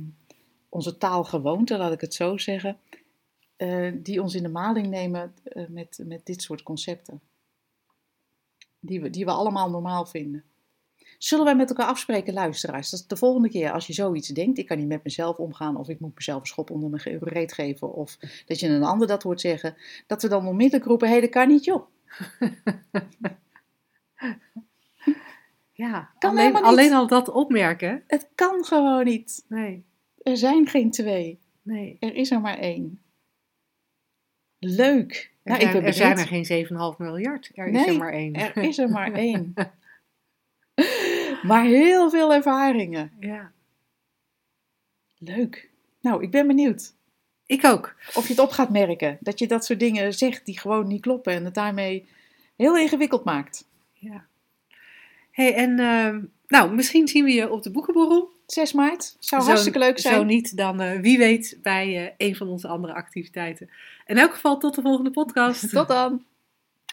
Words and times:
onze 0.69 0.99
taalgewoonte, 0.99 1.77
laat 1.77 1.93
ik 1.93 2.01
het 2.01 2.15
zo 2.15 2.39
zeggen, 2.39 2.79
uh, 3.57 3.93
die 3.95 4.23
ons 4.23 4.35
in 4.35 4.43
de 4.43 4.49
maling 4.49 4.87
nemen 4.87 5.35
uh, 5.45 5.67
met, 5.69 5.99
met 6.07 6.27
dit 6.27 6.43
soort 6.43 6.63
concepten. 6.63 7.21
Die 8.81 9.01
we, 9.01 9.11
die 9.11 9.25
we 9.25 9.31
allemaal 9.31 9.71
normaal 9.71 10.07
vinden. 10.07 10.45
Zullen 11.19 11.45
wij 11.45 11.57
met 11.57 11.69
elkaar 11.69 11.87
afspreken, 11.87 12.35
luisteraars? 12.35 12.91
Dat 12.91 13.05
de 13.09 13.17
volgende 13.17 13.49
keer 13.49 13.73
als 13.73 13.87
je 13.87 13.93
zoiets 13.93 14.29
denkt, 14.29 14.59
ik 14.59 14.67
kan 14.67 14.79
niet 14.79 14.87
met 14.87 15.05
mezelf 15.05 15.37
omgaan, 15.37 15.77
of 15.77 15.89
ik 15.89 16.01
moet 16.01 16.15
mezelf 16.15 16.41
een 16.41 16.47
schop 16.47 16.71
onder 16.71 16.91
mijn 16.91 17.19
reet 17.21 17.53
geven, 17.53 17.93
of 17.93 18.19
dat 18.47 18.61
je 18.61 18.69
een 18.69 18.83
ander 18.83 19.07
dat 19.07 19.23
hoort 19.23 19.41
zeggen, 19.41 19.77
dat 20.07 20.23
we 20.23 20.29
dan 20.29 20.47
onmiddellijk 20.47 20.89
roepen, 20.89 21.09
hé, 21.09 21.21
dat 21.21 21.31
kan 21.31 21.49
niet, 21.49 21.65
joh. 21.65 21.83
Ja, 25.77 26.11
kan 26.19 26.31
alleen, 26.31 26.57
alleen 26.57 26.93
al 26.93 27.07
dat 27.07 27.29
opmerken. 27.29 28.05
Het 28.07 28.29
kan 28.35 28.65
gewoon 28.65 29.05
niet. 29.05 29.45
Nee. 29.49 29.85
Er 30.23 30.37
zijn 30.37 30.67
geen 30.67 30.91
twee. 30.91 31.41
Nee. 31.63 31.97
Er 32.01 32.15
is 32.15 32.31
er 32.31 32.41
maar 32.41 32.59
één. 32.59 33.03
Leuk. 34.59 35.33
Er, 35.43 35.51
nou, 35.51 35.61
zijn, 35.61 35.77
ik 35.77 35.87
er 35.87 35.93
zijn 35.93 36.19
er 36.19 36.27
geen 36.27 36.67
7,5 36.67 36.97
miljard. 36.99 37.51
Er 37.55 37.71
nee, 37.71 37.83
is 37.83 37.89
er 37.89 37.97
maar 37.97 38.13
één. 38.13 38.35
Er 38.35 38.57
is 38.57 38.79
er 38.79 38.91
maar 38.91 39.13
één. 39.29 39.55
maar 41.43 41.65
heel 41.65 42.11
veel 42.11 42.33
ervaringen. 42.33 43.13
Ja. 43.21 43.53
Leuk. 45.19 45.71
Nou, 46.01 46.23
ik 46.23 46.31
ben 46.31 46.47
benieuwd. 46.47 46.95
Ik 47.47 47.65
ook. 47.65 47.95
Of 48.15 48.27
je 48.27 48.33
het 48.33 48.43
op 48.43 48.51
gaat 48.51 48.71
merken. 48.71 49.19
Dat 49.21 49.39
je 49.39 49.47
dat 49.47 49.65
soort 49.65 49.81
dingen 49.81 50.15
zegt 50.15 50.47
die 50.47 50.59
gewoon 50.59 50.87
niet 50.87 51.01
kloppen. 51.01 51.33
En 51.33 51.45
het 51.45 51.55
daarmee 51.55 52.09
heel 52.57 52.79
ingewikkeld 52.79 53.25
maakt. 53.25 53.69
Ja 53.93 54.27
hey, 55.35 55.55
en 55.55 55.81
uh, 55.81 56.23
nou, 56.47 56.75
misschien 56.75 57.09
zien 57.09 57.25
we 57.25 57.33
je 57.33 57.51
op 57.51 57.63
de 57.63 57.71
boekenborrel. 57.71 58.33
6 58.47 58.73
maart. 58.73 59.17
Zou 59.19 59.43
zo, 59.43 59.49
hartstikke 59.49 59.79
leuk 59.79 59.99
zijn. 59.99 60.15
Zo 60.15 60.25
niet, 60.25 60.57
dan 60.57 60.83
uh, 60.83 61.01
wie 61.01 61.19
weet 61.19 61.59
bij 61.63 62.03
uh, 62.03 62.09
een 62.17 62.37
van 62.37 62.49
onze 62.49 62.69
andere 62.69 62.95
activiteiten. 62.95 63.71
In 64.07 64.19
elk 64.19 64.33
geval 64.33 64.59
tot 64.59 64.75
de 64.75 64.83
volgende 64.83 65.11
podcast. 65.11 65.71
tot 65.71 65.89
dan. 65.89 66.23